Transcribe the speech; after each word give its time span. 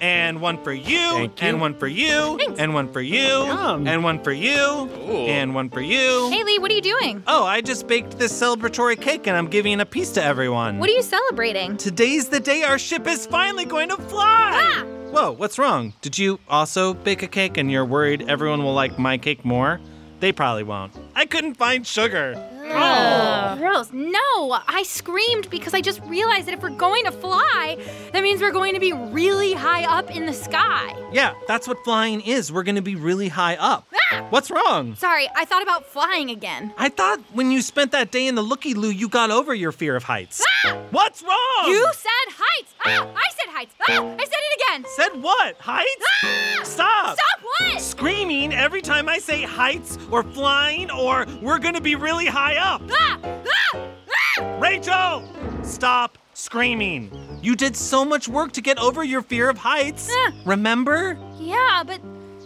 And 0.00 0.40
one 0.40 0.62
for 0.62 0.72
you, 0.72 0.98
Thank 1.12 1.42
you. 1.42 1.48
and 1.48 1.60
one 1.60 1.74
for 1.74 1.86
you, 1.88 2.38
and 2.58 2.72
one 2.74 2.88
for 2.92 3.00
you, 3.00 3.18
Yum. 3.46 3.86
and 3.88 4.04
one 4.04 4.22
for 4.22 4.30
you, 4.32 4.88
and 5.08 5.54
one 5.54 5.70
for 5.70 5.80
you. 5.80 6.30
Haley, 6.30 6.58
what 6.58 6.70
are 6.70 6.74
you 6.74 6.80
doing? 6.80 7.22
Oh, 7.26 7.44
I 7.44 7.60
just 7.60 7.86
baked 7.88 8.18
this 8.18 8.32
celebratory 8.32 9.00
cake 9.00 9.26
and 9.26 9.36
I'm 9.36 9.48
giving 9.48 9.80
a 9.80 9.86
piece 9.86 10.10
to 10.12 10.22
everyone. 10.22 10.78
What 10.78 10.88
are 10.88 10.92
you 10.92 11.02
celebrating? 11.02 11.76
Today's 11.76 12.28
the 12.28 12.40
day 12.40 12.62
our 12.62 12.78
ship 12.78 13.06
is 13.06 13.26
finally 13.26 13.64
going 13.64 13.88
to 13.88 13.96
fly! 13.96 14.52
Ah! 14.54 14.84
Whoa, 15.10 15.32
what's 15.32 15.58
wrong? 15.58 15.94
Did 16.02 16.18
you 16.18 16.38
also 16.48 16.94
bake 16.94 17.22
a 17.22 17.26
cake 17.28 17.56
and 17.56 17.70
you're 17.72 17.84
worried 17.84 18.28
everyone 18.28 18.62
will 18.62 18.74
like 18.74 18.98
my 18.98 19.16
cake 19.18 19.44
more? 19.44 19.80
They 20.20 20.32
probably 20.32 20.64
won't. 20.64 20.92
I 21.14 21.26
couldn't 21.26 21.54
find 21.54 21.86
sugar. 21.86 22.34
Oh, 22.70 23.54
gross. 23.56 23.90
No, 23.92 24.58
I 24.68 24.82
screamed 24.84 25.48
because 25.48 25.72
I 25.72 25.80
just 25.80 26.02
realized 26.02 26.46
that 26.48 26.54
if 26.54 26.62
we're 26.62 26.68
going 26.70 27.04
to 27.04 27.12
fly, 27.12 27.78
that 28.12 28.22
means 28.22 28.42
we're 28.42 28.52
going 28.52 28.74
to 28.74 28.80
be 28.80 28.92
really 28.92 29.54
high 29.54 29.84
up 29.84 30.14
in 30.14 30.26
the 30.26 30.34
sky. 30.34 30.94
Yeah, 31.12 31.32
that's 31.46 31.66
what 31.66 31.82
flying 31.84 32.20
is. 32.20 32.52
We're 32.52 32.62
gonna 32.64 32.82
be 32.82 32.94
really 32.94 33.28
high 33.28 33.56
up. 33.56 33.88
Ah! 34.12 34.26
What's 34.28 34.50
wrong? 34.50 34.94
Sorry, 34.96 35.26
I 35.34 35.46
thought 35.46 35.62
about 35.62 35.86
flying 35.86 36.28
again. 36.28 36.74
I 36.76 36.90
thought 36.90 37.20
when 37.32 37.50
you 37.50 37.62
spent 37.62 37.92
that 37.92 38.10
day 38.10 38.26
in 38.26 38.34
the 38.34 38.42
looky 38.42 38.74
loo, 38.74 38.90
you 38.90 39.08
got 39.08 39.30
over 39.30 39.54
your 39.54 39.72
fear 39.72 39.96
of 39.96 40.02
heights. 40.04 40.44
What's 40.90 41.22
wrong? 41.22 41.64
You 41.66 41.86
said 41.94 42.34
heights. 42.36 42.74
Ah, 42.84 43.08
I 43.16 43.30
said 43.30 43.37
heights. 43.58 43.74
Ah, 43.88 44.14
I 44.18 44.24
said 44.24 44.38
it 44.40 44.60
again. 44.60 44.84
said 44.96 45.22
what? 45.22 45.56
Heights? 45.58 46.04
Ah! 46.22 46.60
Stop! 46.62 47.18
Stop 47.18 47.42
what? 47.42 47.80
Screaming 47.80 48.52
every 48.54 48.80
time 48.80 49.08
I 49.08 49.18
say 49.18 49.42
heights 49.42 49.98
or 50.12 50.22
flying 50.22 50.90
or 50.92 51.26
we're 51.42 51.58
gonna 51.58 51.80
be 51.80 51.96
really 51.96 52.26
high 52.26 52.54
up. 52.56 52.82
Ah, 52.92 53.18
ah, 53.24 53.88
ah. 54.38 54.58
Rachel! 54.60 55.28
Stop 55.64 56.18
screaming. 56.34 57.10
You 57.42 57.56
did 57.56 57.74
so 57.74 58.04
much 58.04 58.28
work 58.28 58.52
to 58.52 58.60
get 58.60 58.78
over 58.78 59.02
your 59.02 59.22
fear 59.22 59.50
of 59.50 59.58
heights. 59.58 60.08
Ah. 60.08 60.32
Remember? 60.44 61.18
Yeah, 61.40 61.82
but 61.84 62.00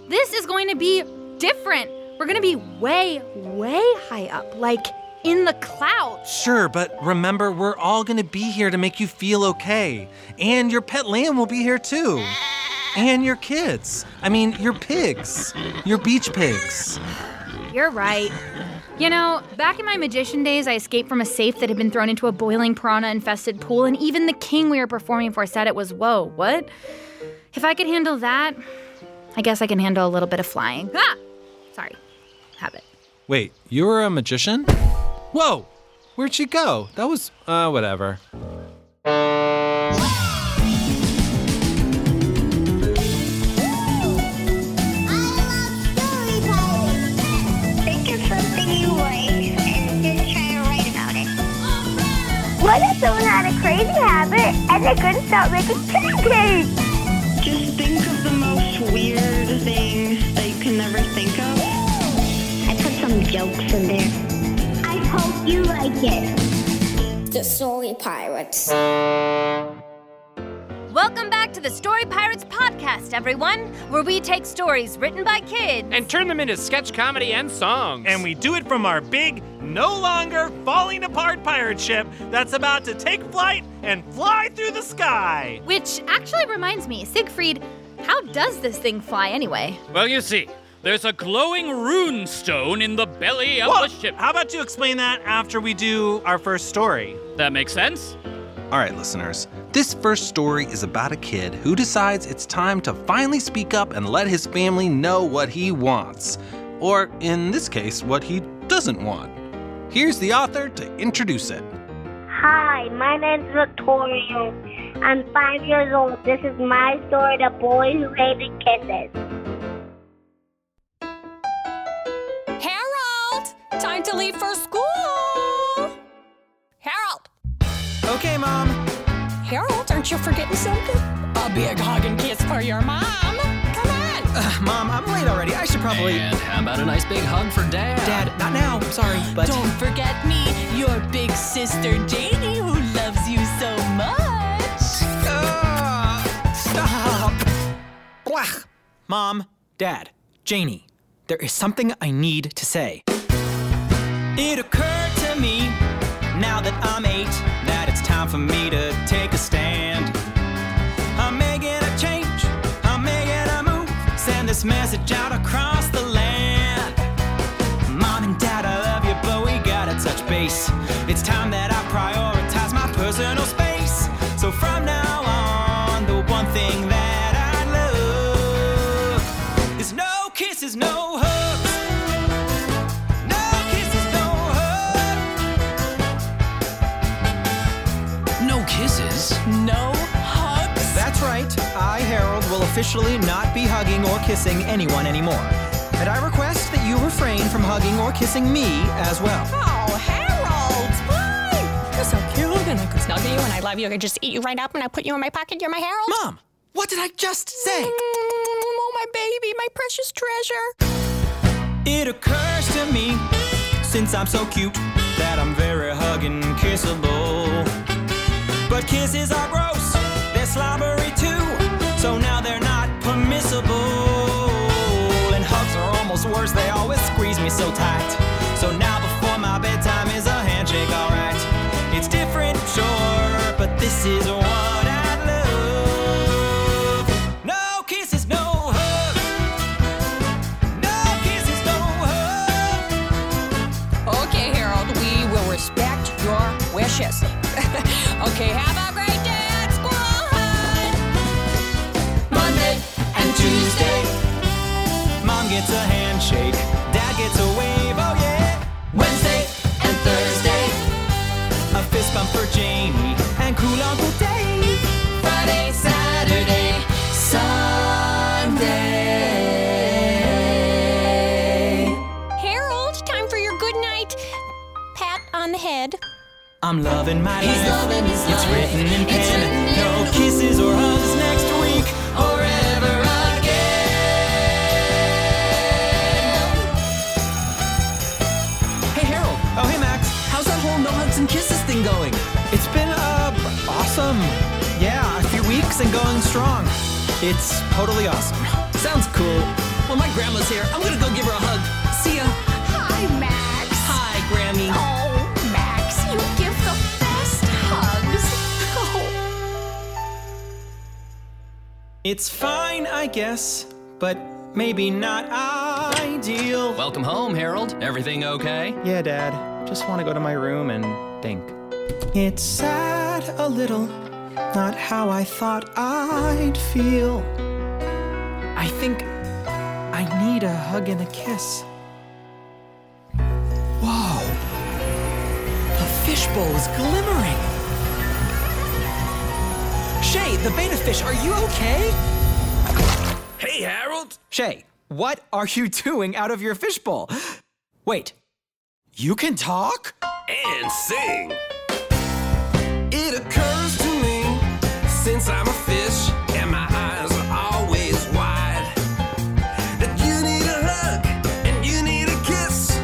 this 0.09 0.33
is 0.33 0.47
going 0.47 0.69
to 0.69 0.77
be 0.77 1.05
different. 1.37 1.91
We're 2.19 2.27
going 2.27 2.37
to 2.37 2.43
be 2.43 2.57
way, 2.57 3.21
way 3.35 3.83
high 4.09 4.29
up, 4.33 4.57
like 4.57 4.87
in 5.25 5.45
the 5.45 5.55
clouds. 5.55 6.31
Sure, 6.31 6.69
but 6.69 6.97
remember, 7.03 7.51
we're 7.51 7.77
all 7.77 8.05
gonna 8.05 8.25
be 8.25 8.51
here 8.51 8.71
to 8.71 8.79
make 8.79 9.01
you 9.01 9.07
feel 9.07 9.45
okay. 9.45 10.09
And 10.39 10.71
your 10.71 10.81
pet 10.81 11.07
lamb 11.07 11.37
will 11.37 11.47
be 11.47 11.63
here 11.63 11.79
too. 11.79 12.25
And 12.97 13.25
your 13.25 13.37
kids. 13.37 14.05
I 14.21 14.29
mean, 14.29 14.53
your 14.61 14.75
pigs. 14.75 15.55
Your 15.85 15.99
beach 15.99 16.33
pigs. 16.33 17.01
You're 17.73 17.91
right. 17.91 18.31
You 18.99 19.09
know, 19.09 19.43
back 19.57 19.79
in 19.79 19.87
my 19.87 19.97
magician 19.97 20.45
days, 20.45 20.69
I 20.69 20.75
escaped 20.75 21.09
from 21.09 21.21
a 21.21 21.25
safe 21.25 21.59
that 21.61 21.71
had 21.71 21.79
been 21.79 21.91
thrown 21.91 22.11
into 22.11 22.27
a 22.27 22.33
boiling 22.33 22.75
piranha 22.75 23.09
infested 23.11 23.61
pool, 23.61 23.85
and 23.85 23.97
even 23.97 24.27
the 24.27 24.35
king 24.35 24.69
we 24.69 24.79
were 24.79 24.87
performing 24.87 25.33
for 25.33 25.47
said 25.47 25.67
it 25.67 25.75
was, 25.75 25.93
whoa, 25.93 26.31
what? 26.37 26.69
If 27.55 27.65
I 27.65 27.73
could 27.73 27.87
handle 27.87 28.19
that, 28.19 28.55
I 29.37 29.43
guess 29.43 29.63
I 29.63 29.67
can 29.67 29.79
handle 29.79 30.07
a 30.07 30.11
little 30.11 30.29
bit 30.29 30.41
of 30.41 30.47
flying. 30.47 30.91
Ah! 30.95 31.17
Sorry. 31.73 31.97
Habit. 32.59 32.85
Wait, 33.27 33.53
you 33.71 33.87
were 33.87 34.03
a 34.03 34.11
magician? 34.11 34.67
Whoa! 35.33 35.67
Where'd 36.15 36.35
she 36.35 36.45
go? 36.45 36.89
That 36.95 37.07
was, 37.07 37.31
uh, 37.47 37.71
whatever. 37.71 38.19
Think 47.81 48.13
of 48.13 48.21
something 48.29 48.69
you 48.69 48.89
like 48.93 49.57
and 49.57 50.05
just 50.05 50.33
try 50.33 50.53
to 50.53 50.61
write 50.69 50.89
about 50.91 51.17
it. 51.17 51.29
What 52.63 52.83
if 52.83 52.99
someone 52.99 53.25
had 53.25 53.49
a 53.49 53.61
crazy 53.63 53.87
habit 53.87 54.55
and 54.71 54.85
they 54.85 54.95
couldn't 54.95 55.27
stop 55.29 55.51
making 55.51 55.83
pancakes? 55.89 56.69
Just 57.43 57.79
think 57.79 58.07
of 58.07 58.23
the 58.23 58.33
most 58.33 58.93
weird 58.93 59.49
thing 59.63 60.35
that 60.35 60.47
you 60.47 60.63
can 60.63 60.77
never 60.77 60.99
think 60.99 61.39
of. 61.39 61.59
I 62.69 62.77
put 62.83 62.93
some 63.01 63.23
jokes 63.25 63.73
in 63.73 63.87
there. 63.89 64.32
I 65.53 65.55
hope 65.55 65.67
you 65.67 65.71
like 65.71 65.93
it. 66.03 67.31
The 67.31 67.45
Story 67.45 67.95
Pirates. 67.99 68.69
Welcome 70.91 71.29
back 71.29 71.53
to 71.53 71.61
the 71.61 71.69
Story 71.69 72.07
Pirates 72.07 72.47
podcast, 72.47 73.13
everyone, 73.13 73.67
where 73.91 74.03
we 74.03 74.19
take 74.19 74.47
stories 74.47 74.97
written 74.97 75.25
by 75.25 75.41
kids. 75.41 75.89
and 75.91 76.09
turn 76.09 76.27
them 76.29 76.41
into 76.41 76.57
sketch 76.57 76.95
comedy 76.95 77.35
and 77.35 77.51
songs. 77.51 78.07
And 78.09 78.23
we 78.23 78.33
do 78.35 78.55
it 78.55 78.67
from 78.67 78.87
our 78.87 79.03
big, 79.03 79.43
no 79.61 79.95
longer 80.01 80.51
falling 80.65 81.05
apart 81.05 81.45
pirate 81.45 81.79
ship 81.79 82.07
that's 82.31 82.55
about 82.55 82.87
to 82.87 82.95
take 82.95 83.23
flight 83.25 83.63
and 83.83 84.03
fly 84.15 84.49
through 84.55 84.71
the 84.71 84.81
sky. 84.83 85.61
Which 85.65 86.01
actually 86.09 86.47
reminds 86.47 86.89
me, 86.89 87.05
Siegfried, 87.05 87.63
how 87.99 88.23
does 88.23 88.61
this 88.61 88.79
thing 88.79 89.03
fly 89.03 89.29
anyway? 89.29 89.79
well, 89.93 90.09
you 90.09 90.23
see, 90.23 90.49
there's 90.83 91.05
a 91.05 91.13
glowing 91.13 91.71
rune 91.71 92.27
stone 92.27 92.83
in 92.83 92.97
the 92.97 93.07
belly 93.07 93.63
of 93.63 93.71
Whoa, 93.71 93.83
the 93.83 93.89
ship. 93.89 94.17
How 94.17 94.31
about 94.31 94.53
you 94.53 94.61
explain 94.61 94.97
that 94.97 95.23
after 95.25 95.61
we 95.61 95.75
do 95.75 96.21
our 96.25 96.39
first 96.39 96.69
story? 96.69 97.17
That 97.37 97.53
makes 97.53 97.73
sense? 97.73 98.17
All 98.73 98.79
right, 98.79 98.97
listeners. 98.97 99.47
This 99.73 99.95
first 99.95 100.29
story 100.29 100.65
is 100.65 100.83
about 100.83 101.13
a 101.13 101.17
kid 101.17 101.55
who 101.55 101.77
decides 101.77 102.27
it's 102.27 102.47
time 102.47 102.81
to 102.83 102.95
finally 102.95 103.39
speak 103.39 103.75
up 103.75 103.93
and 103.93 104.09
let 104.09 104.27
his 104.27 104.47
family 104.47 104.89
know 104.89 105.23
what 105.23 105.49
he 105.49 105.71
wants. 105.71 106.39
Or, 106.81 107.11
in 107.21 107.53
this 107.53 107.69
case, 107.69 108.03
what 108.03 108.25
he 108.25 108.41
doesn't 108.67 109.03
want. 109.05 109.31
Here's 109.93 110.19
the 110.19 110.33
author 110.33 110.69
to 110.69 110.97
introduce 110.97 111.51
it. 111.51 111.63
Hi, 112.29 112.89
my 112.89 113.19
name's 113.19 113.53
Victoria. 113.53 114.53
I'm 115.03 115.31
five 115.33 115.65
years 115.65 115.93
old. 115.95 116.25
This 116.25 116.41
is 116.43 116.59
my 116.59 117.01
story, 117.09 117.37
The 117.37 117.51
Boy 117.61 117.93
Who 117.93 118.13
Hated 118.15 118.51
Kisses. 118.65 119.22
Mom. 128.43 128.69
Harold, 129.45 129.93
aren't 129.93 130.11
you 130.11 130.19
forgetting 130.19 130.57
something? 130.57 130.97
A 130.97 131.51
big 131.55 131.79
hug 131.79 132.05
and 132.05 132.19
kiss 132.19 132.43
for 132.43 132.61
your 132.61 132.81
mom! 132.83 133.05
Come 133.05 133.89
on! 133.89 134.23
Uh, 134.35 134.59
Mom, 134.63 134.91
I'm 134.91 135.07
late 135.07 135.29
already. 135.29 135.55
I 135.55 135.65
should 135.65 135.81
probably. 135.81 136.15
And 136.15 136.35
how 136.35 136.61
about 136.61 136.81
a 136.81 136.85
nice 136.85 137.05
big 137.05 137.23
hug 137.23 137.53
for 137.53 137.63
Dad? 137.71 137.99
Dad, 137.99 138.37
not 138.41 138.53
now. 138.53 138.81
Sorry, 138.91 139.21
but. 139.37 139.47
Don't 139.47 139.71
forget 139.75 140.27
me, 140.27 140.43
your 140.77 140.99
big 141.13 141.31
sister 141.31 141.93
Janie, 142.09 142.59
who 142.59 142.75
loves 142.99 143.29
you 143.29 143.39
so 143.61 143.77
much! 143.95 144.83
Uh, 145.25 146.53
stop. 146.53 147.33
Blah. 148.25 148.45
Mom, 149.07 149.47
Dad, 149.79 150.11
Janie, 150.43 150.89
there 151.29 151.39
is 151.39 151.53
something 151.53 151.95
I 152.01 152.11
need 152.11 152.57
to 152.57 152.67
say. 152.67 153.05
It 154.37 154.59
occurred 154.59 155.13
to 155.29 155.41
me, 155.41 155.69
now 156.41 156.61
that 156.61 156.75
I'm 156.83 157.07
eight, 157.07 157.27
that 157.27 157.62
it's 157.62 157.62
time 158.13 158.29
for 158.29 158.37
me 158.37 158.69
to 158.69 158.93
take 159.07 159.33
a 159.33 159.39
stand. 159.39 160.05
I'm 161.17 161.39
making 161.39 161.81
a 161.91 161.99
change, 161.99 162.45
I'm 162.85 163.03
making 163.03 163.49
a 163.59 163.63
move, 163.63 163.89
send 164.19 164.47
this 164.51 164.65
message 164.67 165.11
out 165.13 165.33
across 165.33 165.72
officially 192.83 193.17
not 193.19 193.55
be 193.55 193.63
hugging 193.63 194.05
or 194.07 194.19
kissing 194.27 194.61
anyone 194.65 195.07
anymore. 195.07 195.47
And 196.03 196.09
I 196.09 196.19
request 196.19 196.73
that 196.73 196.85
you 196.85 196.99
refrain 196.99 197.39
from 197.49 197.63
hugging 197.63 197.97
or 198.01 198.11
kissing 198.11 198.53
me 198.53 198.67
as 199.07 199.21
well. 199.21 199.47
Oh, 199.55 199.95
Harold! 199.95 200.91
Why? 201.07 201.55
You're 201.95 202.03
so 202.03 202.19
cute, 202.35 202.67
and 202.67 202.81
I 202.81 202.87
could 202.87 203.01
snuggle 203.01 203.31
you, 203.31 203.39
and 203.39 203.53
I 203.53 203.61
love 203.61 203.79
you. 203.79 203.87
I 203.87 203.91
could 203.91 204.01
just 204.01 204.19
eat 204.21 204.33
you 204.33 204.41
right 204.41 204.59
up, 204.59 204.75
and 204.75 204.83
I 204.83 204.89
put 204.89 205.07
you 205.07 205.15
in 205.15 205.21
my 205.21 205.31
pocket. 205.31 205.63
You're 205.63 205.71
my 205.71 205.79
Harold. 205.79 206.09
Mom, 206.09 206.41
what 206.73 206.89
did 206.89 206.99
I 206.99 207.09
just 207.17 207.51
say? 207.51 207.85
Mm, 207.85 207.89
oh, 207.89 208.93
my 208.97 209.07
baby, 209.15 209.55
my 209.57 209.69
precious 209.77 210.11
treasure. 210.11 210.67
It 211.87 212.09
occurs 212.09 212.67
to 212.75 212.93
me, 212.93 213.17
since 213.85 214.13
I'm 214.13 214.27
so 214.27 214.45
cute, 214.47 214.75
that 215.23 215.39
I'm 215.39 215.55
very 215.55 215.95
hugging, 215.95 216.43
kissable. 216.59 217.47
But 218.69 218.89
kisses 218.89 219.31
are 219.31 219.49
gross, 219.51 219.93
they're 220.35 220.47
slobbery 220.47 221.13
too. 221.17 221.32
Worse, 226.43 226.53
they 226.53 226.71
always 226.71 227.01
squeeze 227.03 227.39
me 227.39 227.49
so 227.49 227.71
tight. 227.73 228.11
So 228.59 228.77
now 228.77 228.99
before 229.01 229.39
my 229.39 229.59
bedtime 229.61 230.09
is 230.09 230.27
a 230.27 230.43
handshake, 230.51 230.91
alright. 230.91 231.37
It's 231.97 232.09
different, 232.09 232.59
sure, 232.75 233.55
but 233.57 233.79
this 233.79 234.05
is 234.05 234.27
what 234.27 234.87
I 235.05 235.25
love. 235.31 237.09
No 237.45 237.83
kisses, 237.87 238.27
no 238.27 238.45
hug. 238.77 239.17
No 240.89 240.99
kisses, 241.27 241.61
no 241.71 241.79
hug. 242.11 242.93
Okay, 244.25 244.51
Harold, 244.59 244.89
we 245.03 245.13
will 245.33 245.49
respect 245.49 246.05
your 246.25 246.45
wishes. 246.75 247.23
okay, 248.29 248.51
have 248.63 248.79
a 248.89 248.91
great 248.99 249.21
day 249.31 249.47
at 249.63 249.71
school! 249.79 250.27
Monday 252.37 252.75
and 253.19 253.29
Tuesday. 253.37 254.01
Mom 255.25 255.49
gets 255.49 255.71
a 255.71 255.85
handshake, 256.23 256.55
dad 256.93 257.17
gets 257.17 257.39
a 257.41 257.47
wave, 257.59 257.97
oh 257.99 258.15
yeah. 258.21 258.65
Wednesday 258.95 259.45
and 259.83 259.97
Thursday. 260.07 260.65
A 261.79 261.83
fist 261.91 262.15
bump 262.15 262.29
for 262.31 262.47
Janie 262.57 263.17
and 263.41 263.57
cool 263.57 263.83
Uncle 263.83 264.11
Dave. 264.19 264.79
Friday, 265.21 265.73
Saturday, 265.73 266.75
Sunday. 270.63 271.87
Harold, 272.41 272.95
time 273.07 273.29
for 273.29 273.39
your 273.39 273.59
good 273.59 273.77
night. 273.77 274.15
Pat 274.97 275.21
on 275.35 275.51
the 275.53 275.59
head. 275.59 275.95
I'm 276.63 276.83
loving 276.85 277.21
my 277.23 277.41
He's 277.43 277.57
life. 277.59 277.69
loving 277.69 278.05
his 278.05 278.23
it's 278.23 278.31
life. 278.31 278.53
written 278.55 278.87
in 278.87 279.07
pen. 279.07 279.19
written 279.19 279.43
in 279.43 279.77
no 279.77 280.11
kisses 280.13 280.61
or 280.61 280.73
hugs 280.75 281.12
strong. 296.23 296.65
It's 297.21 297.61
totally 297.73 298.07
awesome. 298.07 298.39
Sounds 298.79 299.07
cool. 299.09 299.41
Well, 299.89 299.97
my 299.97 300.11
grandma's 300.15 300.49
here. 300.49 300.65
I'm 300.73 300.81
gonna 300.83 300.99
go 300.99 301.09
give 301.15 301.27
her 301.27 301.33
a 301.33 301.45
hug. 301.49 301.61
See 302.03 302.17
ya. 302.17 302.25
Hi, 302.27 303.03
Max. 303.19 303.69
Hi, 303.91 304.19
Grammy. 304.31 304.71
Oh, 304.73 305.51
Max, 305.53 305.99
you 306.07 306.19
give 306.43 306.57
the 306.69 306.77
best 306.99 307.45
hugs. 307.71 308.25
Oh. 308.79 309.09
It's 312.05 312.29
fine, 312.29 312.87
I 312.87 313.07
guess, 313.07 313.67
but 314.01 314.17
maybe 314.57 314.91
not 314.91 315.31
ideal. 316.01 316.75
Welcome 316.75 317.05
home, 317.05 317.35
Harold. 317.35 317.77
Everything 317.81 318.25
okay? 318.25 318.75
Yeah, 318.85 319.03
Dad. 319.03 319.33
Just 319.69 319.89
want 319.89 320.01
to 320.01 320.05
go 320.05 320.13
to 320.13 320.21
my 320.21 320.33
room 320.33 320.71
and 320.71 320.85
think. 321.23 321.43
It's 322.15 322.43
sad 322.43 323.23
a 323.39 323.49
little, 323.49 323.87
not 324.55 324.75
how 324.75 325.09
I 325.09 325.25
thought 325.25 325.71
I'd 325.79 326.57
feel. 326.57 327.21
I 328.57 328.69
think 328.81 329.03
I 329.03 330.03
need 330.23 330.43
a 330.43 330.55
hug 330.55 330.89
and 330.91 331.01
a 331.01 331.07
kiss. 331.07 331.63
Whoa. 333.83 334.19
The 335.79 335.87
fishbowl 336.05 336.55
is 336.55 336.67
glimmering. 336.77 337.41
Shay, 340.03 340.37
the 340.43 340.51
betta 340.51 340.77
fish, 340.77 341.03
are 341.03 341.15
you 341.15 341.33
okay? 341.45 341.91
Hey, 343.39 343.63
Harold. 343.63 344.19
Shay, 344.29 344.65
what 344.89 345.21
are 345.33 345.47
you 345.47 345.69
doing 345.69 346.15
out 346.15 346.31
of 346.31 346.43
your 346.43 346.55
fishbowl? 346.55 347.09
Wait, 347.87 348.13
you 348.95 349.17
can 349.17 349.35
talk? 349.35 349.95
And 350.29 350.71
sing. 350.71 351.33
It 352.93 353.19
occurs 353.19 353.52
since 355.03 355.29
I'm 355.29 355.49
a 355.49 355.53
fish 355.53 356.11
and 356.37 356.49
my 356.49 356.65
eyes 356.71 357.11
are 357.11 357.55
always 357.55 358.07
wide, 358.11 358.73
that 359.81 359.99
you 359.99 360.23
need 360.23 360.47
a 360.47 360.63
hug 360.63 361.05
and 361.45 361.67
you 361.67 361.83
need 361.83 362.09
a 362.09 362.17
kiss, 362.23 362.79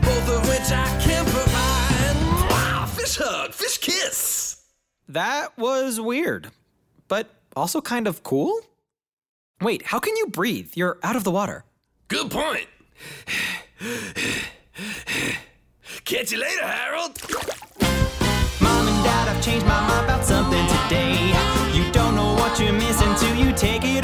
both 0.00 0.28
of 0.30 0.48
which 0.48 0.70
I 0.70 0.86
can 1.02 1.24
provide. 1.24 2.14
Mwah! 2.46 2.88
Fish 2.90 3.16
hug, 3.16 3.52
fish 3.52 3.78
kiss. 3.78 4.62
That 5.08 5.58
was 5.58 6.00
weird, 6.00 6.52
but 7.08 7.28
also 7.56 7.80
kind 7.80 8.06
of 8.06 8.22
cool. 8.22 8.60
Wait, 9.60 9.82
how 9.82 9.98
can 9.98 10.16
you 10.16 10.28
breathe? 10.28 10.70
You're 10.76 10.98
out 11.02 11.16
of 11.16 11.24
the 11.24 11.32
water. 11.32 11.64
Good 12.06 12.30
point. 12.30 12.68
Catch 16.04 16.30
you 16.30 16.38
later, 16.38 16.66
Harold. 16.66 17.20
Mom 18.60 18.86
and 18.86 19.04
Dad, 19.04 19.28
I've 19.28 19.44
changed 19.44 19.66
my 19.66 19.80
mind 19.88 20.04
about 20.04 20.24
something 20.24 20.64
today. 20.68 21.63
You're 22.64 22.72
missing 22.72 23.14
till 23.16 23.36
you 23.36 23.52
take 23.52 23.84
it 23.84 24.03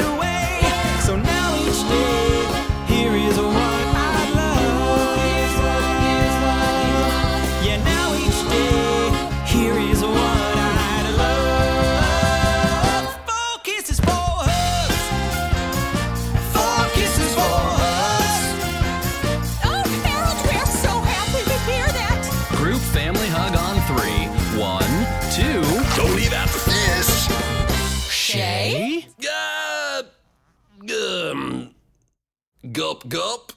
gulp. 33.07 33.53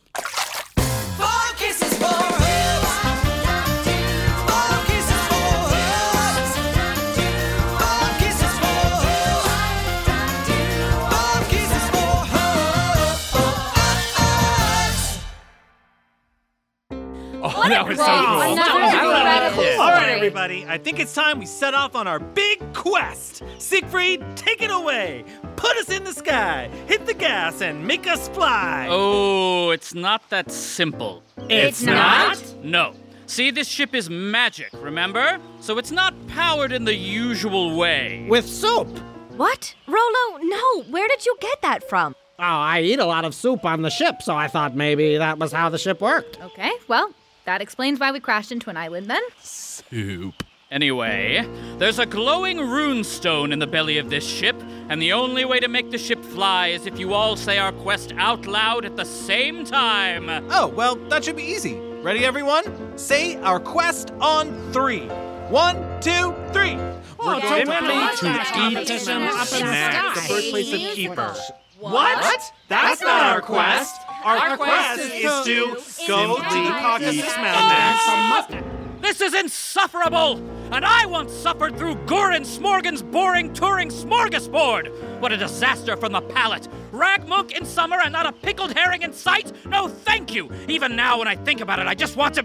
Hugs. 17.72 17.74
Oh, 17.74 17.76
that 17.76 17.88
was 17.88 17.98
so 17.98 18.04
cool. 18.04 18.52
another 18.52 19.48
incredible 19.50 19.64
All 19.64 19.88
story. 19.88 19.90
right, 19.92 20.08
everybody. 20.10 20.66
I 20.68 20.78
think 20.78 20.98
it's 20.98 21.14
time 21.14 21.38
we 21.38 21.46
set 21.46 21.74
off 21.74 21.94
on 21.94 22.06
our 22.06 22.18
big 22.18 22.60
quest. 22.74 23.42
Siegfried, 23.58 24.22
take 24.36 24.62
it 24.62 24.70
away. 24.70 25.24
Put 25.56 25.76
us 25.76 25.90
in 25.90 26.04
the 26.04 26.12
sky, 26.12 26.68
hit 26.86 27.06
the 27.06 27.14
gas, 27.14 27.60
and 27.60 27.86
make 27.86 28.06
us 28.06 28.28
fly. 28.28 28.88
Oh, 28.90 29.70
it's 29.70 29.94
not 29.94 30.28
that 30.30 30.50
simple. 30.50 31.22
It's 31.48 31.82
not? 31.82 32.42
No. 32.62 32.94
See, 33.26 33.50
this 33.50 33.66
ship 33.68 33.94
is 33.94 34.10
magic, 34.10 34.68
remember? 34.74 35.38
So 35.60 35.78
it's 35.78 35.90
not 35.90 36.14
powered 36.28 36.72
in 36.72 36.84
the 36.84 36.94
usual 36.94 37.76
way. 37.76 38.26
With 38.28 38.46
soup. 38.46 38.88
What? 39.36 39.74
Rolo, 39.86 40.38
no. 40.42 40.82
Where 40.90 41.08
did 41.08 41.24
you 41.24 41.34
get 41.40 41.62
that 41.62 41.88
from? 41.88 42.14
Oh, 42.38 42.42
I 42.42 42.80
eat 42.82 42.98
a 42.98 43.06
lot 43.06 43.24
of 43.24 43.34
soup 43.34 43.64
on 43.64 43.82
the 43.82 43.90
ship, 43.90 44.20
so 44.20 44.34
I 44.34 44.48
thought 44.48 44.76
maybe 44.76 45.16
that 45.18 45.38
was 45.38 45.52
how 45.52 45.68
the 45.68 45.78
ship 45.78 46.00
worked. 46.00 46.38
Okay, 46.42 46.72
well, 46.88 47.12
that 47.46 47.60
explains 47.60 48.00
why 48.00 48.12
we 48.12 48.20
crashed 48.20 48.52
into 48.52 48.70
an 48.70 48.76
island 48.76 49.08
then. 49.08 49.22
Soup. 49.40 50.34
Anyway, 50.70 51.46
there's 51.78 52.00
a 52.00 52.06
glowing 52.06 52.58
rune 52.58 53.04
stone 53.04 53.52
in 53.52 53.60
the 53.60 53.66
belly 53.66 53.98
of 53.98 54.10
this 54.10 54.26
ship, 54.26 54.60
and 54.88 55.00
the 55.00 55.12
only 55.12 55.44
way 55.44 55.60
to 55.60 55.68
make 55.68 55.90
the 55.90 55.98
ship 55.98 56.24
fly 56.24 56.68
is 56.68 56.86
if 56.86 56.98
you 56.98 57.14
all 57.14 57.36
say 57.36 57.58
our 57.58 57.70
quest 57.70 58.12
out 58.16 58.46
loud 58.46 58.84
at 58.84 58.96
the 58.96 59.04
same 59.04 59.64
time. 59.64 60.28
Oh, 60.50 60.66
well, 60.66 60.96
that 61.10 61.24
should 61.24 61.36
be 61.36 61.44
easy. 61.44 61.74
Ready, 62.02 62.24
everyone? 62.24 62.98
Say 62.98 63.36
our 63.36 63.60
quest 63.60 64.10
on 64.20 64.72
three. 64.72 65.06
One, 65.48 65.76
two, 66.00 66.34
three. 66.52 66.76
We're 67.24 67.40
going 67.40 67.66
going 67.66 68.16
to 68.16 68.16
to 68.16 68.34
eat 68.34 68.46
competition 68.46 69.22
up 69.22 69.52
in 69.52 69.64
the 69.64 70.20
the 70.20 70.28
birthplace 70.28 70.72
of 70.72 70.80
kefir. 70.80 71.36
What? 71.78 72.52
That's 72.68 73.00
not 73.00 73.22
our 73.32 73.40
quest. 73.40 73.94
Our 74.24 74.56
quest 74.56 75.00
is 75.00 75.44
to 75.44 75.76
go 76.08 76.36
to 76.36 76.42
the 76.42 76.70
Caucasus 76.80 77.36
Mountains. 77.36 78.64
This 79.02 79.20
is 79.20 79.34
insufferable! 79.34 80.38
And 80.72 80.82
I 80.82 81.04
once 81.04 81.30
suffered 81.30 81.76
through 81.76 81.96
Goran 82.06 82.46
Smorgan's 82.46 83.02
boring 83.02 83.52
touring 83.52 83.90
smorgasbord! 83.90 85.20
What 85.20 85.30
a 85.30 85.36
disaster 85.36 85.94
from 85.94 86.12
the 86.12 86.22
palate! 86.22 86.68
Raggmunk 86.90 87.52
in 87.52 87.66
summer 87.66 87.98
and 88.02 88.14
not 88.14 88.24
a 88.24 88.32
pickled 88.32 88.72
herring 88.72 89.02
in 89.02 89.12
sight? 89.12 89.52
No, 89.66 89.88
thank 89.88 90.34
you! 90.34 90.50
Even 90.68 90.96
now, 90.96 91.18
when 91.18 91.28
I 91.28 91.36
think 91.36 91.60
about 91.60 91.80
it, 91.80 91.86
I 91.86 91.94
just 91.94 92.16
want 92.16 92.36
to. 92.36 92.44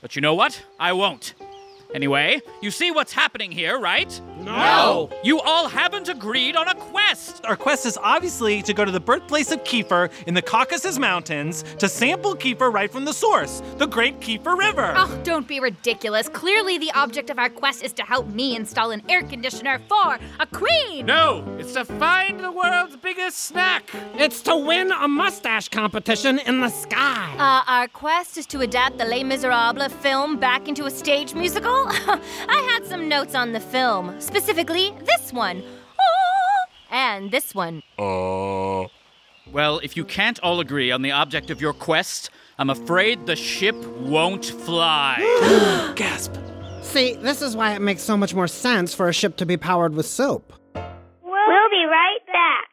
But 0.00 0.16
you 0.16 0.22
know 0.22 0.34
what? 0.34 0.60
I 0.80 0.92
won't. 0.92 1.34
Anyway, 1.94 2.40
you 2.60 2.70
see 2.70 2.90
what's 2.90 3.12
happening 3.12 3.50
here, 3.50 3.78
right? 3.78 4.20
No. 4.38 5.08
You 5.24 5.40
all 5.40 5.68
haven't 5.68 6.08
agreed 6.08 6.56
on 6.56 6.68
a 6.68 6.74
quest. 6.74 7.44
Our 7.44 7.56
quest 7.56 7.86
is 7.86 7.98
obviously 8.02 8.62
to 8.62 8.72
go 8.72 8.84
to 8.84 8.90
the 8.90 9.00
birthplace 9.00 9.50
of 9.50 9.62
kefir 9.64 10.10
in 10.26 10.34
the 10.34 10.42
Caucasus 10.42 10.98
Mountains 10.98 11.64
to 11.78 11.88
sample 11.88 12.34
kefir 12.36 12.72
right 12.72 12.90
from 12.90 13.04
the 13.04 13.12
source, 13.12 13.62
the 13.78 13.86
Great 13.86 14.20
Kefir 14.20 14.56
River. 14.56 14.94
Oh, 14.96 15.20
don't 15.24 15.48
be 15.48 15.60
ridiculous. 15.60 16.28
Clearly, 16.28 16.78
the 16.78 16.90
object 16.92 17.30
of 17.30 17.38
our 17.38 17.48
quest 17.48 17.82
is 17.82 17.92
to 17.94 18.02
help 18.02 18.28
me 18.28 18.56
install 18.56 18.90
an 18.90 19.02
air 19.08 19.22
conditioner 19.22 19.80
for 19.88 20.18
a 20.40 20.46
queen. 20.46 21.06
No, 21.06 21.44
it's 21.58 21.72
to 21.74 21.84
find 21.84 22.40
the 22.40 22.50
world's 22.52 22.96
biggest 22.96 23.38
snack. 23.38 23.90
It's 24.14 24.42
to 24.42 24.56
win 24.56 24.92
a 24.92 25.08
mustache 25.08 25.68
competition 25.68 26.38
in 26.40 26.60
the 26.60 26.68
sky. 26.68 27.34
Uh, 27.38 27.70
our 27.70 27.88
quest 27.88 28.38
is 28.38 28.46
to 28.48 28.60
adapt 28.60 28.98
the 28.98 29.04
Les 29.04 29.24
Miserables 29.24 29.92
film 29.94 30.36
back 30.36 30.68
into 30.68 30.84
a 30.86 30.90
stage 30.90 31.34
musical. 31.34 31.75
I 32.48 32.68
had 32.70 32.86
some 32.86 33.08
notes 33.08 33.34
on 33.34 33.52
the 33.52 33.60
film, 33.60 34.20
specifically 34.20 34.94
this 35.04 35.32
one. 35.32 35.62
And 36.90 37.30
this 37.30 37.54
one. 37.54 37.82
Oh. 37.98 38.88
Well, 39.52 39.80
if 39.82 39.96
you 39.96 40.04
can't 40.04 40.38
all 40.40 40.60
agree 40.60 40.90
on 40.90 41.02
the 41.02 41.12
object 41.12 41.50
of 41.50 41.60
your 41.60 41.72
quest, 41.72 42.30
I'm 42.58 42.70
afraid 42.70 43.26
the 43.26 43.36
ship 43.36 43.76
won't 43.98 44.46
fly. 44.46 45.92
Gasp. 45.96 46.34
See, 46.82 47.14
this 47.14 47.42
is 47.42 47.54
why 47.56 47.74
it 47.74 47.80
makes 47.80 48.02
so 48.02 48.16
much 48.16 48.34
more 48.34 48.48
sense 48.48 48.94
for 48.94 49.08
a 49.08 49.12
ship 49.12 49.36
to 49.36 49.46
be 49.46 49.56
powered 49.56 49.94
with 49.94 50.06
soap. 50.06 50.52
We'll 50.74 51.70
be 51.70 51.84
right 51.84 52.18
back. 52.26 52.66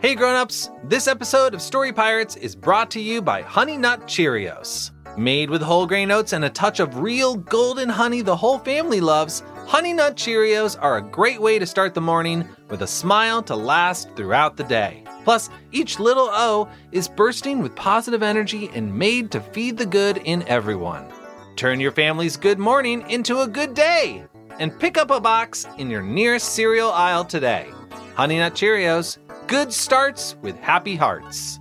Hey 0.00 0.14
grown-ups, 0.14 0.70
this 0.84 1.06
episode 1.08 1.54
of 1.54 1.62
Story 1.62 1.92
Pirates 1.92 2.36
is 2.36 2.54
brought 2.56 2.90
to 2.92 3.00
you 3.00 3.22
by 3.22 3.42
Honey 3.42 3.76
Nut 3.76 4.02
Cheerios. 4.02 4.90
Made 5.16 5.48
with 5.48 5.62
whole 5.62 5.86
grain 5.86 6.10
oats 6.10 6.32
and 6.32 6.44
a 6.44 6.50
touch 6.50 6.80
of 6.80 6.98
real 6.98 7.36
golden 7.36 7.88
honey 7.88 8.20
the 8.20 8.34
whole 8.34 8.58
family 8.58 9.00
loves, 9.00 9.44
Honey 9.66 9.92
Nut 9.92 10.16
Cheerios 10.16 10.76
are 10.80 10.96
a 10.96 11.02
great 11.02 11.40
way 11.40 11.58
to 11.60 11.66
start 11.66 11.94
the 11.94 12.00
morning 12.00 12.48
with 12.68 12.82
a 12.82 12.86
smile 12.86 13.40
to 13.44 13.54
last 13.54 14.08
throughout 14.16 14.56
the 14.56 14.64
day. 14.64 15.04
Plus, 15.22 15.50
each 15.70 16.00
little 16.00 16.28
O 16.32 16.68
is 16.90 17.06
bursting 17.06 17.62
with 17.62 17.76
positive 17.76 18.24
energy 18.24 18.68
and 18.74 18.92
made 18.92 19.30
to 19.30 19.40
feed 19.40 19.76
the 19.76 19.86
good 19.86 20.16
in 20.24 20.42
everyone. 20.48 21.06
Turn 21.54 21.78
your 21.78 21.92
family's 21.92 22.36
good 22.36 22.58
morning 22.58 23.08
into 23.08 23.40
a 23.40 23.48
good 23.48 23.72
day 23.72 24.24
and 24.58 24.78
pick 24.80 24.98
up 24.98 25.12
a 25.12 25.20
box 25.20 25.66
in 25.78 25.90
your 25.90 26.02
nearest 26.02 26.54
cereal 26.54 26.90
aisle 26.90 27.24
today. 27.24 27.70
Honey 28.16 28.38
Nut 28.38 28.54
Cheerios, 28.54 29.18
good 29.46 29.72
starts 29.72 30.34
with 30.42 30.58
happy 30.58 30.96
hearts. 30.96 31.60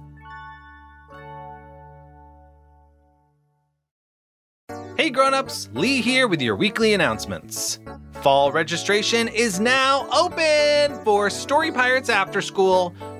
Hey 4.96 5.10
grown-ups, 5.10 5.70
Lee 5.74 6.02
here 6.02 6.28
with 6.28 6.40
your 6.40 6.56
weekly 6.56 6.94
announcements. 6.94 7.80
Fall 8.22 8.52
registration 8.52 9.28
is 9.28 9.60
now 9.60 10.08
open 10.12 11.04
for 11.04 11.32
Story 11.32 11.72
Pirates 11.72 12.10
After 12.10 12.44
School, 12.44 12.94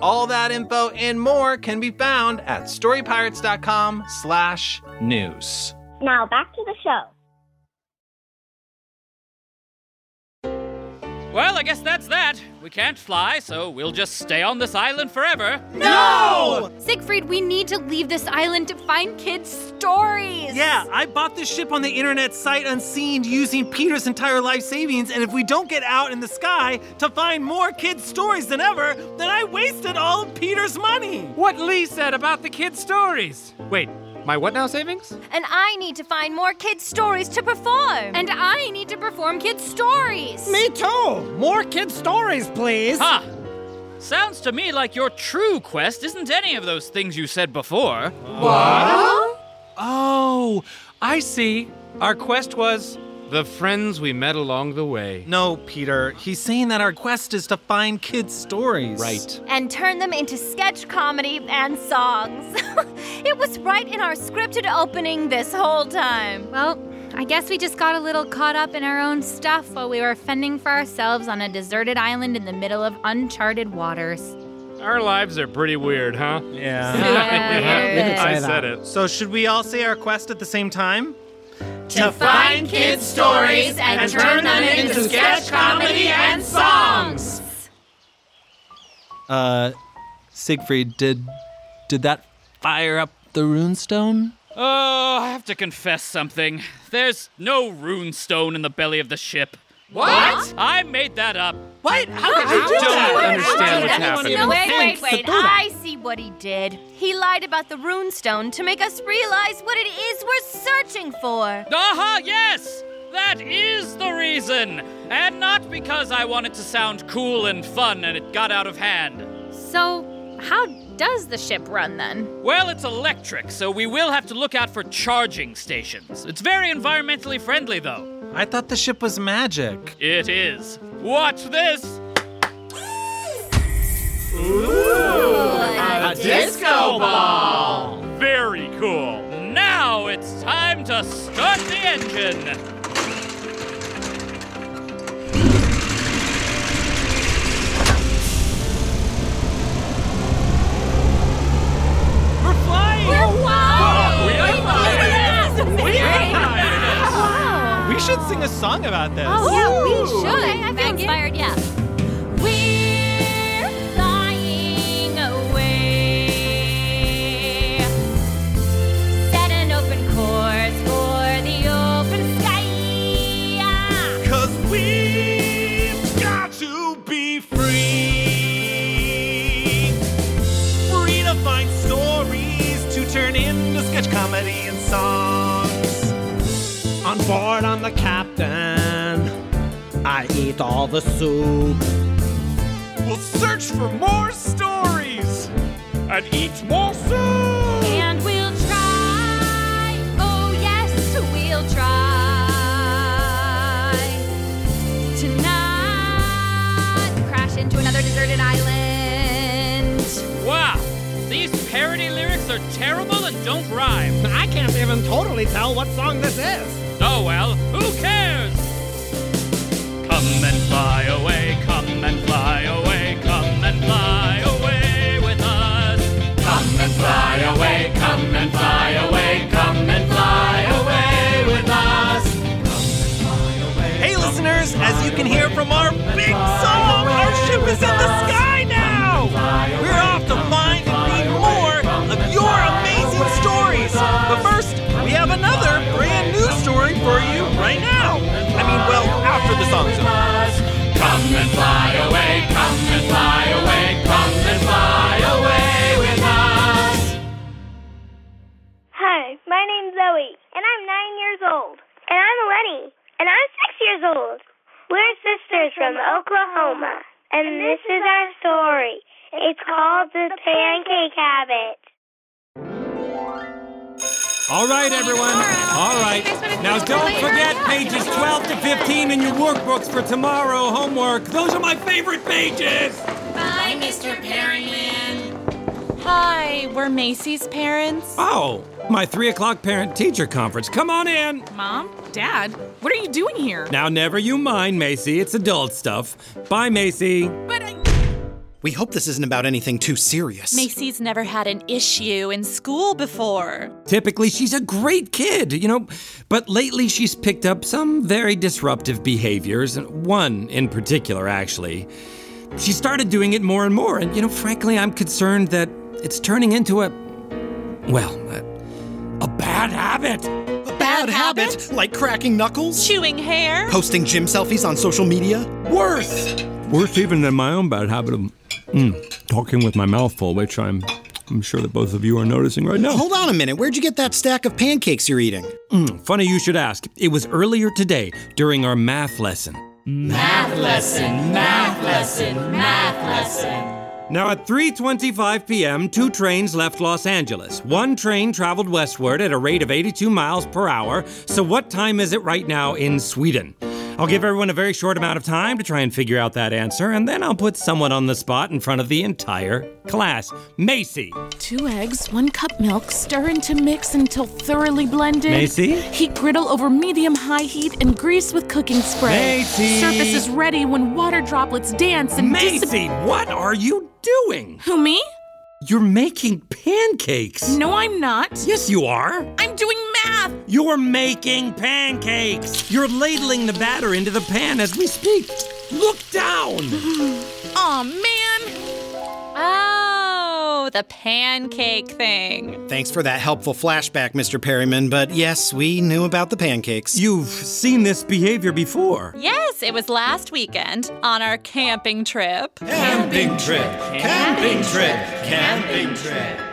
all 0.00 0.26
that 0.28 0.50
info 0.50 0.90
and 0.90 1.20
more 1.20 1.56
can 1.56 1.80
be 1.80 1.90
found 1.90 2.40
at 2.42 2.64
storypirates.com 2.64 4.04
slash 4.22 4.82
news. 5.00 5.74
Now 6.00 6.26
back 6.26 6.54
to 6.54 6.64
the 6.64 6.74
show. 6.82 7.02
Well, 11.32 11.56
I 11.56 11.62
guess 11.64 11.80
that's 11.80 12.06
that. 12.08 12.40
We 12.64 12.70
can't 12.70 12.96
fly, 12.96 13.40
so 13.40 13.68
we'll 13.68 13.92
just 13.92 14.16
stay 14.16 14.42
on 14.42 14.56
this 14.56 14.74
island 14.74 15.10
forever. 15.10 15.62
No! 15.74 16.72
Siegfried, 16.78 17.26
we 17.26 17.42
need 17.42 17.68
to 17.68 17.76
leave 17.76 18.08
this 18.08 18.26
island 18.26 18.68
to 18.68 18.74
find 18.86 19.18
kids' 19.18 19.50
stories. 19.50 20.54
Yeah, 20.54 20.86
I 20.90 21.04
bought 21.04 21.36
this 21.36 21.54
ship 21.54 21.72
on 21.72 21.82
the 21.82 21.90
internet 21.90 22.32
sight 22.32 22.64
unseen 22.64 23.22
using 23.22 23.66
Peter's 23.66 24.06
entire 24.06 24.40
life 24.40 24.62
savings, 24.62 25.10
and 25.10 25.22
if 25.22 25.30
we 25.30 25.44
don't 25.44 25.68
get 25.68 25.82
out 25.82 26.10
in 26.10 26.20
the 26.20 26.26
sky 26.26 26.80
to 27.00 27.10
find 27.10 27.44
more 27.44 27.70
kids' 27.70 28.02
stories 28.02 28.46
than 28.46 28.62
ever, 28.62 28.94
then 29.18 29.28
I 29.28 29.44
wasted 29.44 29.98
all 29.98 30.22
of 30.22 30.34
Peter's 30.34 30.78
money. 30.78 31.20
What 31.34 31.58
Lee 31.58 31.84
said 31.84 32.14
about 32.14 32.40
the 32.40 32.48
kids' 32.48 32.80
stories. 32.80 33.52
Wait, 33.68 33.90
my 34.24 34.36
what 34.36 34.54
now 34.54 34.66
savings? 34.66 35.12
And 35.32 35.44
I 35.48 35.76
need 35.76 35.96
to 35.96 36.04
find 36.04 36.34
more 36.34 36.54
kids' 36.54 36.84
stories 36.84 37.28
to 37.30 37.42
perform. 37.42 38.14
And 38.14 38.30
I 38.30 38.70
need 38.70 38.88
to 38.88 38.96
perform 38.96 39.38
kids' 39.38 39.64
stories. 39.64 40.48
Me 40.50 40.68
too. 40.70 41.36
More 41.38 41.64
kids' 41.64 41.94
stories, 41.94 42.48
please. 42.50 42.98
Ha! 42.98 43.22
Sounds 43.98 44.40
to 44.42 44.52
me 44.52 44.72
like 44.72 44.94
your 44.94 45.10
true 45.10 45.60
quest 45.60 46.04
isn't 46.04 46.30
any 46.30 46.56
of 46.56 46.64
those 46.64 46.88
things 46.88 47.16
you 47.16 47.26
said 47.26 47.52
before. 47.52 48.10
What? 48.10 49.40
Oh, 49.76 50.64
I 51.00 51.20
see. 51.20 51.68
Our 52.00 52.14
quest 52.14 52.56
was 52.56 52.98
the 53.30 53.44
friends 53.44 54.00
we 54.00 54.12
met 54.12 54.36
along 54.36 54.74
the 54.74 54.84
way. 54.84 55.24
No, 55.26 55.56
Peter, 55.56 56.12
he's 56.12 56.38
saying 56.38 56.68
that 56.68 56.80
our 56.80 56.92
quest 56.92 57.34
is 57.34 57.46
to 57.48 57.56
find 57.56 58.00
kids' 58.00 58.34
stories. 58.34 59.00
Right. 59.00 59.40
And 59.48 59.70
turn 59.70 59.98
them 59.98 60.12
into 60.12 60.36
sketch 60.36 60.88
comedy 60.88 61.44
and 61.48 61.78
songs. 61.78 62.54
it 63.24 63.36
was 63.36 63.58
right 63.60 63.86
in 63.86 64.00
our 64.00 64.14
scripted 64.14 64.70
opening 64.72 65.28
this 65.28 65.52
whole 65.52 65.84
time. 65.86 66.50
Well, 66.50 66.78
I 67.14 67.24
guess 67.24 67.48
we 67.48 67.58
just 67.58 67.76
got 67.78 67.94
a 67.94 68.00
little 68.00 68.24
caught 68.24 68.56
up 68.56 68.74
in 68.74 68.84
our 68.84 69.00
own 69.00 69.22
stuff 69.22 69.70
while 69.72 69.88
we 69.88 70.00
were 70.00 70.14
fending 70.14 70.58
for 70.58 70.70
ourselves 70.70 71.28
on 71.28 71.40
a 71.40 71.48
deserted 71.48 71.96
island 71.96 72.36
in 72.36 72.44
the 72.44 72.52
middle 72.52 72.82
of 72.82 72.94
uncharted 73.04 73.72
waters. 73.72 74.36
Our 74.80 75.00
lives 75.00 75.38
are 75.38 75.48
pretty 75.48 75.76
weird, 75.76 76.14
huh? 76.14 76.40
Yeah. 76.52 76.94
Yeah. 78.04 78.22
I 78.22 78.38
said 78.38 78.64
it. 78.64 78.84
So, 78.84 79.06
should 79.06 79.28
we 79.30 79.46
all 79.46 79.62
say 79.62 79.84
our 79.84 79.96
quest 79.96 80.30
at 80.30 80.38
the 80.38 80.44
same 80.44 80.68
time? 80.68 81.14
To 81.94 82.10
find 82.10 82.68
kids' 82.68 83.06
stories 83.06 83.78
and 83.78 84.10
turn 84.10 84.44
them 84.44 84.62
into 84.62 85.04
sketch 85.08 85.48
comedy 85.48 86.08
and 86.08 86.42
songs. 86.42 87.40
Uh, 89.28 89.72
Siegfried, 90.30 90.96
did 90.96 91.24
did 91.88 92.02
that 92.02 92.24
fire 92.60 92.98
up 92.98 93.10
the 93.32 93.42
runestone? 93.42 94.32
Oh, 94.56 95.18
I 95.20 95.28
have 95.28 95.44
to 95.46 95.54
confess 95.54 96.02
something. 96.02 96.62
There's 96.90 97.30
no 97.38 97.68
rune 97.68 98.12
stone 98.12 98.54
in 98.54 98.62
the 98.62 98.70
belly 98.70 98.98
of 98.98 99.08
the 99.08 99.16
ship. 99.16 99.56
What? 99.92 100.52
I 100.58 100.82
made 100.82 101.14
that 101.16 101.36
up. 101.36 101.54
What? 101.84 102.08
How 102.08 102.32
could 102.32 102.50
you 102.50 102.62
do 102.66 102.74
Don't 102.80 102.80
that? 102.80 103.24
understand 103.34 103.82
what's 103.82 103.94
happening. 103.94 104.38
No, 104.38 104.48
wait, 104.48 104.68
wait, 104.68 105.02
wait. 105.02 105.24
I 105.28 105.68
see 105.82 105.98
what 105.98 106.18
he 106.18 106.30
did. 106.38 106.72
He 106.94 107.14
lied 107.14 107.44
about 107.44 107.68
the 107.68 107.76
runestone 107.76 108.50
to 108.52 108.62
make 108.62 108.80
us 108.80 109.02
realize 109.06 109.60
what 109.60 109.76
it 109.76 109.88
is 109.88 110.24
we're 110.24 110.62
searching 110.62 111.12
for. 111.20 111.66
Aha, 111.70 112.20
yes! 112.24 112.82
That 113.12 113.42
is 113.42 113.98
the 113.98 114.12
reason! 114.12 114.80
And 115.10 115.38
not 115.38 115.70
because 115.70 116.10
I 116.10 116.24
wanted 116.24 116.54
to 116.54 116.62
sound 116.62 117.06
cool 117.06 117.44
and 117.44 117.62
fun 117.62 118.02
and 118.02 118.16
it 118.16 118.32
got 118.32 118.50
out 118.50 118.66
of 118.66 118.78
hand. 118.78 119.22
So, 119.54 120.38
how 120.40 120.64
does 120.96 121.26
the 121.26 121.36
ship 121.36 121.68
run 121.68 121.98
then? 121.98 122.42
Well, 122.42 122.70
it's 122.70 122.84
electric, 122.84 123.50
so 123.50 123.70
we 123.70 123.84
will 123.84 124.10
have 124.10 124.24
to 124.28 124.34
look 124.34 124.54
out 124.54 124.70
for 124.70 124.84
charging 124.84 125.54
stations. 125.54 126.24
It's 126.24 126.40
very 126.40 126.72
environmentally 126.72 127.38
friendly, 127.38 127.78
though. 127.78 128.10
I 128.34 128.46
thought 128.46 128.68
the 128.68 128.76
ship 128.76 129.02
was 129.02 129.20
magic. 129.20 129.94
It 130.00 130.28
is. 130.30 130.78
Watch 131.04 131.44
this! 131.50 131.84
Ooh, 134.32 134.70
A 135.76 136.14
disco 136.16 136.98
ball. 136.98 138.00
Very 138.16 138.68
cool. 138.80 139.20
Now 139.52 140.06
it's 140.06 140.42
time 140.42 140.82
to 140.84 141.04
start 141.04 141.58
the 141.68 141.76
engine. 141.76 142.46
We're 152.42 152.64
flying! 152.64 153.08
We 153.08 153.14
are 153.14 153.34
We 155.84 155.98
should 157.98 158.20
sing 158.28 158.42
a 158.42 158.48
song 158.48 158.84
about 158.86 159.14
this. 159.14 159.26
Oh, 159.28 159.50
yeah, 159.50 159.82
we 159.82 160.06
should. 160.06 160.26
Okay, 160.38 160.62
I 160.62 160.74
feel 160.74 160.90
inspired, 160.90 161.36
yeah. 161.36 161.73
I 190.54 190.56
eat 190.56 190.60
all 190.60 190.86
the 190.86 191.00
soup. 191.00 191.76
We'll 193.06 193.16
search 193.16 193.64
for 193.72 193.90
more 193.98 194.30
stories 194.30 195.48
and 196.08 196.24
eat 196.32 196.52
more 196.68 196.94
soup. 196.94 197.12
And 197.12 198.22
we'll 198.24 198.54
try. 198.68 199.98
Oh, 200.20 200.52
yes, 200.62 200.92
we'll 201.32 201.68
try. 201.70 202.46
To 205.18 205.28
not 205.42 207.10
crash 207.28 207.56
into 207.56 207.78
another 207.78 208.02
deserted 208.02 208.38
island. 208.38 210.06
Wow, 210.46 210.78
these 211.28 211.50
parody 211.70 212.10
lyrics 212.10 212.48
are 212.48 212.60
terrible 212.74 213.24
and 213.24 213.44
don't 213.44 213.68
rhyme. 213.70 214.24
I 214.26 214.46
can't 214.46 214.76
even 214.76 215.02
totally 215.04 215.46
tell 215.46 215.74
what 215.74 215.88
song 215.88 216.20
this 216.20 216.38
is. 216.38 217.00
Oh 217.00 217.24
well, 217.24 217.56
who 217.72 217.92
cares? 218.00 218.63
Come 220.44 220.52
and 220.52 220.62
fly 220.68 221.02
away, 221.04 221.58
come 221.64 222.04
and 222.04 222.20
fly 222.26 222.60
away, 222.64 223.18
come 223.22 223.64
and 223.64 223.82
fly 223.82 224.42
away 224.44 225.18
with 225.24 225.40
us. 225.40 226.00
Come 226.44 226.80
and 226.80 226.92
fly 226.92 227.36
away, 227.56 227.92
come 227.94 228.34
and 228.36 228.50
fly 228.52 228.90
away, 229.08 229.48
come 229.50 229.88
and 229.88 230.12
fly 230.12 230.60
away 230.80 231.46
with 231.46 231.70
us. 231.70 232.26
Hey, 233.96 234.16
listeners, 234.18 234.74
as 234.74 235.02
you 235.02 235.12
can 235.12 235.24
hear 235.24 235.48
from 235.48 235.72
our 235.72 235.92
big 236.14 236.36
song, 236.60 237.08
our 237.08 237.34
ship 237.46 237.62
is 237.62 237.80
in 237.80 237.96
the 237.96 238.28
sky 238.28 238.64
now! 238.64 239.30
We're 239.80 239.98
off 239.98 240.26
to 240.26 240.36
find 240.52 240.86
and 240.86 241.08
read 241.10 241.26
more 241.40 241.80
of 242.12 242.20
your 242.30 242.52
amazing 242.52 243.28
stories. 243.40 243.94
But 243.94 244.42
first, 244.42 244.76
we 245.02 245.10
have 245.12 245.30
another 245.30 245.80
brand 245.96 246.32
new 246.32 246.50
story 246.60 246.92
for 247.00 247.18
you 247.32 247.48
right 247.56 247.80
now. 247.80 248.18
I 248.54 248.62
mean, 248.62 248.80
well, 248.88 249.06
after 249.24 249.56
the 249.56 249.70
song's 249.70 249.98
over. 249.98 250.33
Fly 251.64 251.96
away, 251.96 252.44
come 252.52 252.76
and 252.92 253.04
fly 253.08 253.40
away, 253.56 253.96
come 254.04 254.36
and 254.52 254.60
fly 254.68 255.16
away 255.32 255.96
with 255.96 256.20
us. 256.20 257.00
Hi, 258.92 259.40
my 259.48 259.64
name's 259.64 259.96
Zoe, 259.96 260.36
and 260.52 260.60
I'm 260.60 260.82
nine 260.84 261.14
years 261.24 261.40
old. 261.40 261.80
And 262.12 262.20
I'm 262.20 262.38
Eleni, 262.44 262.92
and 263.16 263.32
I'm 263.32 263.48
six 263.64 263.72
years 263.80 264.04
old. 264.12 264.44
We're 264.92 265.16
sisters 265.24 265.72
from 265.72 265.96
Oklahoma, 265.96 267.00
and 267.32 267.56
this 267.64 267.80
is 267.88 268.02
our 268.04 268.28
story. 268.44 269.00
It's 269.32 269.60
called 269.64 270.12
The 270.12 270.36
Pancake 270.36 271.16
Habit. 271.16 271.80
All 274.50 274.68
right, 274.68 274.92
everyone. 274.92 275.30
All 275.30 275.98
right. 276.02 276.22
Now, 276.62 276.78
don't 276.84 277.14
forget 277.14 277.56
pages 277.64 278.04
12 278.04 278.46
to 278.48 278.56
15 278.58 279.10
in 279.10 279.22
your 279.22 279.32
workbooks 279.32 279.90
for 279.90 280.02
tomorrow 280.02 280.70
homework. 280.70 281.24
Those 281.24 281.54
are 281.54 281.60
my 281.60 281.74
favorite 281.74 282.22
pages. 282.26 282.94
Bye, 283.32 283.78
Mr. 283.80 284.14
Perryman. 284.20 285.98
Hi, 286.00 286.68
we're 286.74 286.90
Macy's 286.90 287.48
parents. 287.48 288.16
Oh, 288.18 288.62
my 288.90 289.06
3 289.06 289.30
o'clock 289.30 289.62
parent 289.62 289.96
teacher 289.96 290.26
conference. 290.26 290.68
Come 290.68 290.90
on 290.90 291.08
in. 291.08 291.42
Mom? 291.54 291.88
Dad? 292.12 292.52
What 292.82 292.92
are 292.92 292.96
you 292.96 293.08
doing 293.08 293.36
here? 293.36 293.66
Now, 293.70 293.88
never 293.88 294.18
you 294.18 294.36
mind, 294.36 294.78
Macy. 294.78 295.20
It's 295.20 295.32
adult 295.32 295.72
stuff. 295.72 296.18
Bye, 296.50 296.68
Macy. 296.68 297.30
We 298.64 298.70
hope 298.70 298.92
this 298.92 299.08
isn't 299.08 299.22
about 299.22 299.44
anything 299.44 299.78
too 299.78 299.94
serious. 299.94 300.56
Macy's 300.56 300.98
never 300.98 301.22
had 301.22 301.46
an 301.46 301.62
issue 301.68 302.30
in 302.30 302.42
school 302.42 302.94
before. 302.94 303.70
Typically, 303.84 304.30
she's 304.30 304.54
a 304.54 304.60
great 304.62 305.12
kid, 305.12 305.52
you 305.52 305.68
know, 305.68 305.86
but 306.30 306.48
lately 306.48 306.88
she's 306.88 307.14
picked 307.14 307.44
up 307.44 307.62
some 307.62 308.08
very 308.08 308.34
disruptive 308.34 309.02
behaviors, 309.04 309.76
and 309.76 310.06
one 310.06 310.48
in 310.48 310.70
particular, 310.70 311.28
actually. 311.28 311.86
She 312.56 312.72
started 312.72 313.10
doing 313.10 313.34
it 313.34 313.42
more 313.42 313.66
and 313.66 313.74
more, 313.74 313.98
and, 313.98 314.16
you 314.16 314.22
know, 314.22 314.30
frankly, 314.30 314.78
I'm 314.78 314.94
concerned 314.94 315.48
that 315.48 315.68
it's 316.02 316.18
turning 316.18 316.52
into 316.52 316.80
a. 316.84 316.88
well, 317.90 318.14
a, 318.30 319.24
a 319.24 319.28
bad 319.28 319.72
habit. 319.72 320.24
A 320.24 320.74
bad 320.78 321.10
habit? 321.10 321.70
Like 321.70 321.92
cracking 321.92 322.34
knuckles? 322.34 322.88
Chewing 322.88 323.18
hair? 323.18 323.68
Posting 323.70 324.06
gym 324.06 324.24
selfies 324.24 324.66
on 324.66 324.74
social 324.74 325.04
media? 325.04 325.46
Worse! 325.70 326.42
Worse 326.74 326.98
even 326.98 327.22
than 327.22 327.34
my 327.34 327.52
own 327.52 327.68
bad 327.68 327.88
habit 327.88 328.14
of 328.14 328.20
mm, 328.66 329.26
talking 329.28 329.64
with 329.64 329.76
my 329.76 329.86
mouth 329.86 330.12
full, 330.14 330.34
which 330.34 330.58
I'm. 330.58 330.82
I'm 331.30 331.40
sure 331.40 331.60
that 331.60 331.72
both 331.72 331.94
of 331.94 332.04
you 332.04 332.18
are 332.18 332.24
noticing 332.24 332.66
right 332.66 332.80
now. 332.80 332.96
Hold 332.96 333.12
on 333.12 333.28
a 333.28 333.32
minute. 333.32 333.56
Where'd 333.56 333.76
you 333.76 333.80
get 333.80 333.94
that 333.96 334.12
stack 334.12 334.44
of 334.44 334.56
pancakes 334.56 335.08
you're 335.08 335.20
eating? 335.20 335.44
Mm, 335.70 336.04
funny 336.04 336.26
you 336.26 336.40
should 336.40 336.56
ask. 336.56 336.84
It 336.98 337.08
was 337.08 337.26
earlier 337.28 337.70
today 337.70 338.10
during 338.34 338.64
our 338.64 338.74
math 338.74 339.20
lesson. 339.20 339.54
Math 339.86 340.58
lesson, 340.58 341.32
math 341.32 341.82
lesson, 341.84 342.36
math 342.50 343.02
lesson. 343.06 344.12
Now 344.12 344.30
at 344.30 344.44
3:25 344.44 345.46
p.m., 345.46 345.88
two 345.88 346.10
trains 346.10 346.56
left 346.56 346.80
Los 346.80 347.06
Angeles. 347.06 347.64
One 347.64 347.94
train 347.94 348.32
traveled 348.32 348.68
westward 348.68 349.20
at 349.20 349.30
a 349.30 349.38
rate 349.38 349.62
of 349.62 349.70
82 349.70 350.10
miles 350.10 350.44
per 350.46 350.66
hour. 350.66 351.04
So 351.26 351.44
what 351.44 351.70
time 351.70 352.00
is 352.00 352.12
it 352.12 352.22
right 352.24 352.48
now 352.48 352.74
in 352.74 352.98
Sweden? 352.98 353.54
I'll 353.96 354.08
give 354.08 354.24
everyone 354.24 354.50
a 354.50 354.54
very 354.54 354.72
short 354.72 354.96
amount 354.96 355.16
of 355.16 355.24
time 355.24 355.56
to 355.58 355.64
try 355.64 355.80
and 355.80 355.94
figure 355.94 356.18
out 356.18 356.32
that 356.32 356.52
answer, 356.52 356.90
and 356.90 357.08
then 357.08 357.22
I'll 357.22 357.34
put 357.34 357.56
someone 357.56 357.92
on 357.92 358.06
the 358.06 358.14
spot 358.14 358.50
in 358.50 358.58
front 358.58 358.80
of 358.80 358.88
the 358.88 359.04
entire 359.04 359.62
class. 359.86 360.32
Macy. 360.56 361.12
Two 361.38 361.68
eggs, 361.68 362.12
one 362.12 362.28
cup 362.28 362.58
milk, 362.60 362.90
stir 362.90 363.28
into 363.28 363.54
mix 363.54 363.94
until 363.94 364.26
thoroughly 364.26 364.86
blended. 364.86 365.30
Macy? 365.30 365.80
Heat 365.80 366.14
griddle 366.14 366.48
over 366.48 366.68
medium 366.68 367.14
high 367.14 367.42
heat 367.42 367.76
and 367.82 367.96
grease 367.96 368.32
with 368.32 368.48
cooking 368.48 368.80
spray. 368.80 369.38
Macy! 369.38 369.80
Surface 369.80 370.14
is 370.14 370.28
ready 370.28 370.64
when 370.64 370.94
water 370.94 371.20
droplets 371.20 371.72
dance 371.72 372.18
and 372.18 372.32
Macy, 372.32 372.88
what 372.88 373.28
are 373.28 373.54
you 373.54 373.90
doing? 374.02 374.58
Who, 374.64 374.76
me? 374.76 375.00
You're 375.66 375.80
making 375.80 376.40
pancakes. 376.40 377.48
No, 377.56 377.72
I'm 377.72 377.98
not. 378.00 378.30
Yes, 378.44 378.68
you 378.68 378.84
are. 378.84 379.24
I'm 379.38 379.56
doing 379.56 379.78
math. 380.14 380.32
You're 380.46 380.76
making 380.76 381.54
pancakes. 381.54 382.70
You're 382.70 382.88
ladling 382.88 383.46
the 383.46 383.52
batter 383.54 383.94
into 383.94 384.10
the 384.10 384.20
pan 384.22 384.60
as 384.60 384.76
we 384.76 384.86
speak. 384.86 385.28
Look 385.72 385.98
down. 386.10 386.60
Aw, 387.56 387.82
man. 387.84 388.60
Oh, 389.36 390.70
the 390.72 390.84
pancake 390.84 391.88
thing. 391.88 392.68
Thanks 392.68 392.90
for 392.90 393.02
that 393.02 393.20
helpful 393.20 393.52
flashback, 393.54 394.12
Mr. 394.12 394.40
Perryman, 394.40 394.88
but 394.88 395.10
yes, 395.10 395.52
we 395.52 395.80
knew 395.80 396.04
about 396.04 396.30
the 396.30 396.36
pancakes. 396.36 396.98
You've 396.98 397.26
seen 397.28 397.82
this 397.82 398.04
behavior 398.04 398.52
before. 398.52 399.14
Yes, 399.16 399.62
it 399.62 399.74
was 399.74 399.88
last 399.88 400.30
weekend 400.30 400.90
on 401.02 401.20
our 401.20 401.38
camping 401.38 402.04
trip. 402.04 402.54
Camping 402.56 403.36
trip, 403.38 403.62
camping 403.98 404.62
trip, 404.62 404.96
camping 405.24 405.94
trip. 405.96 406.40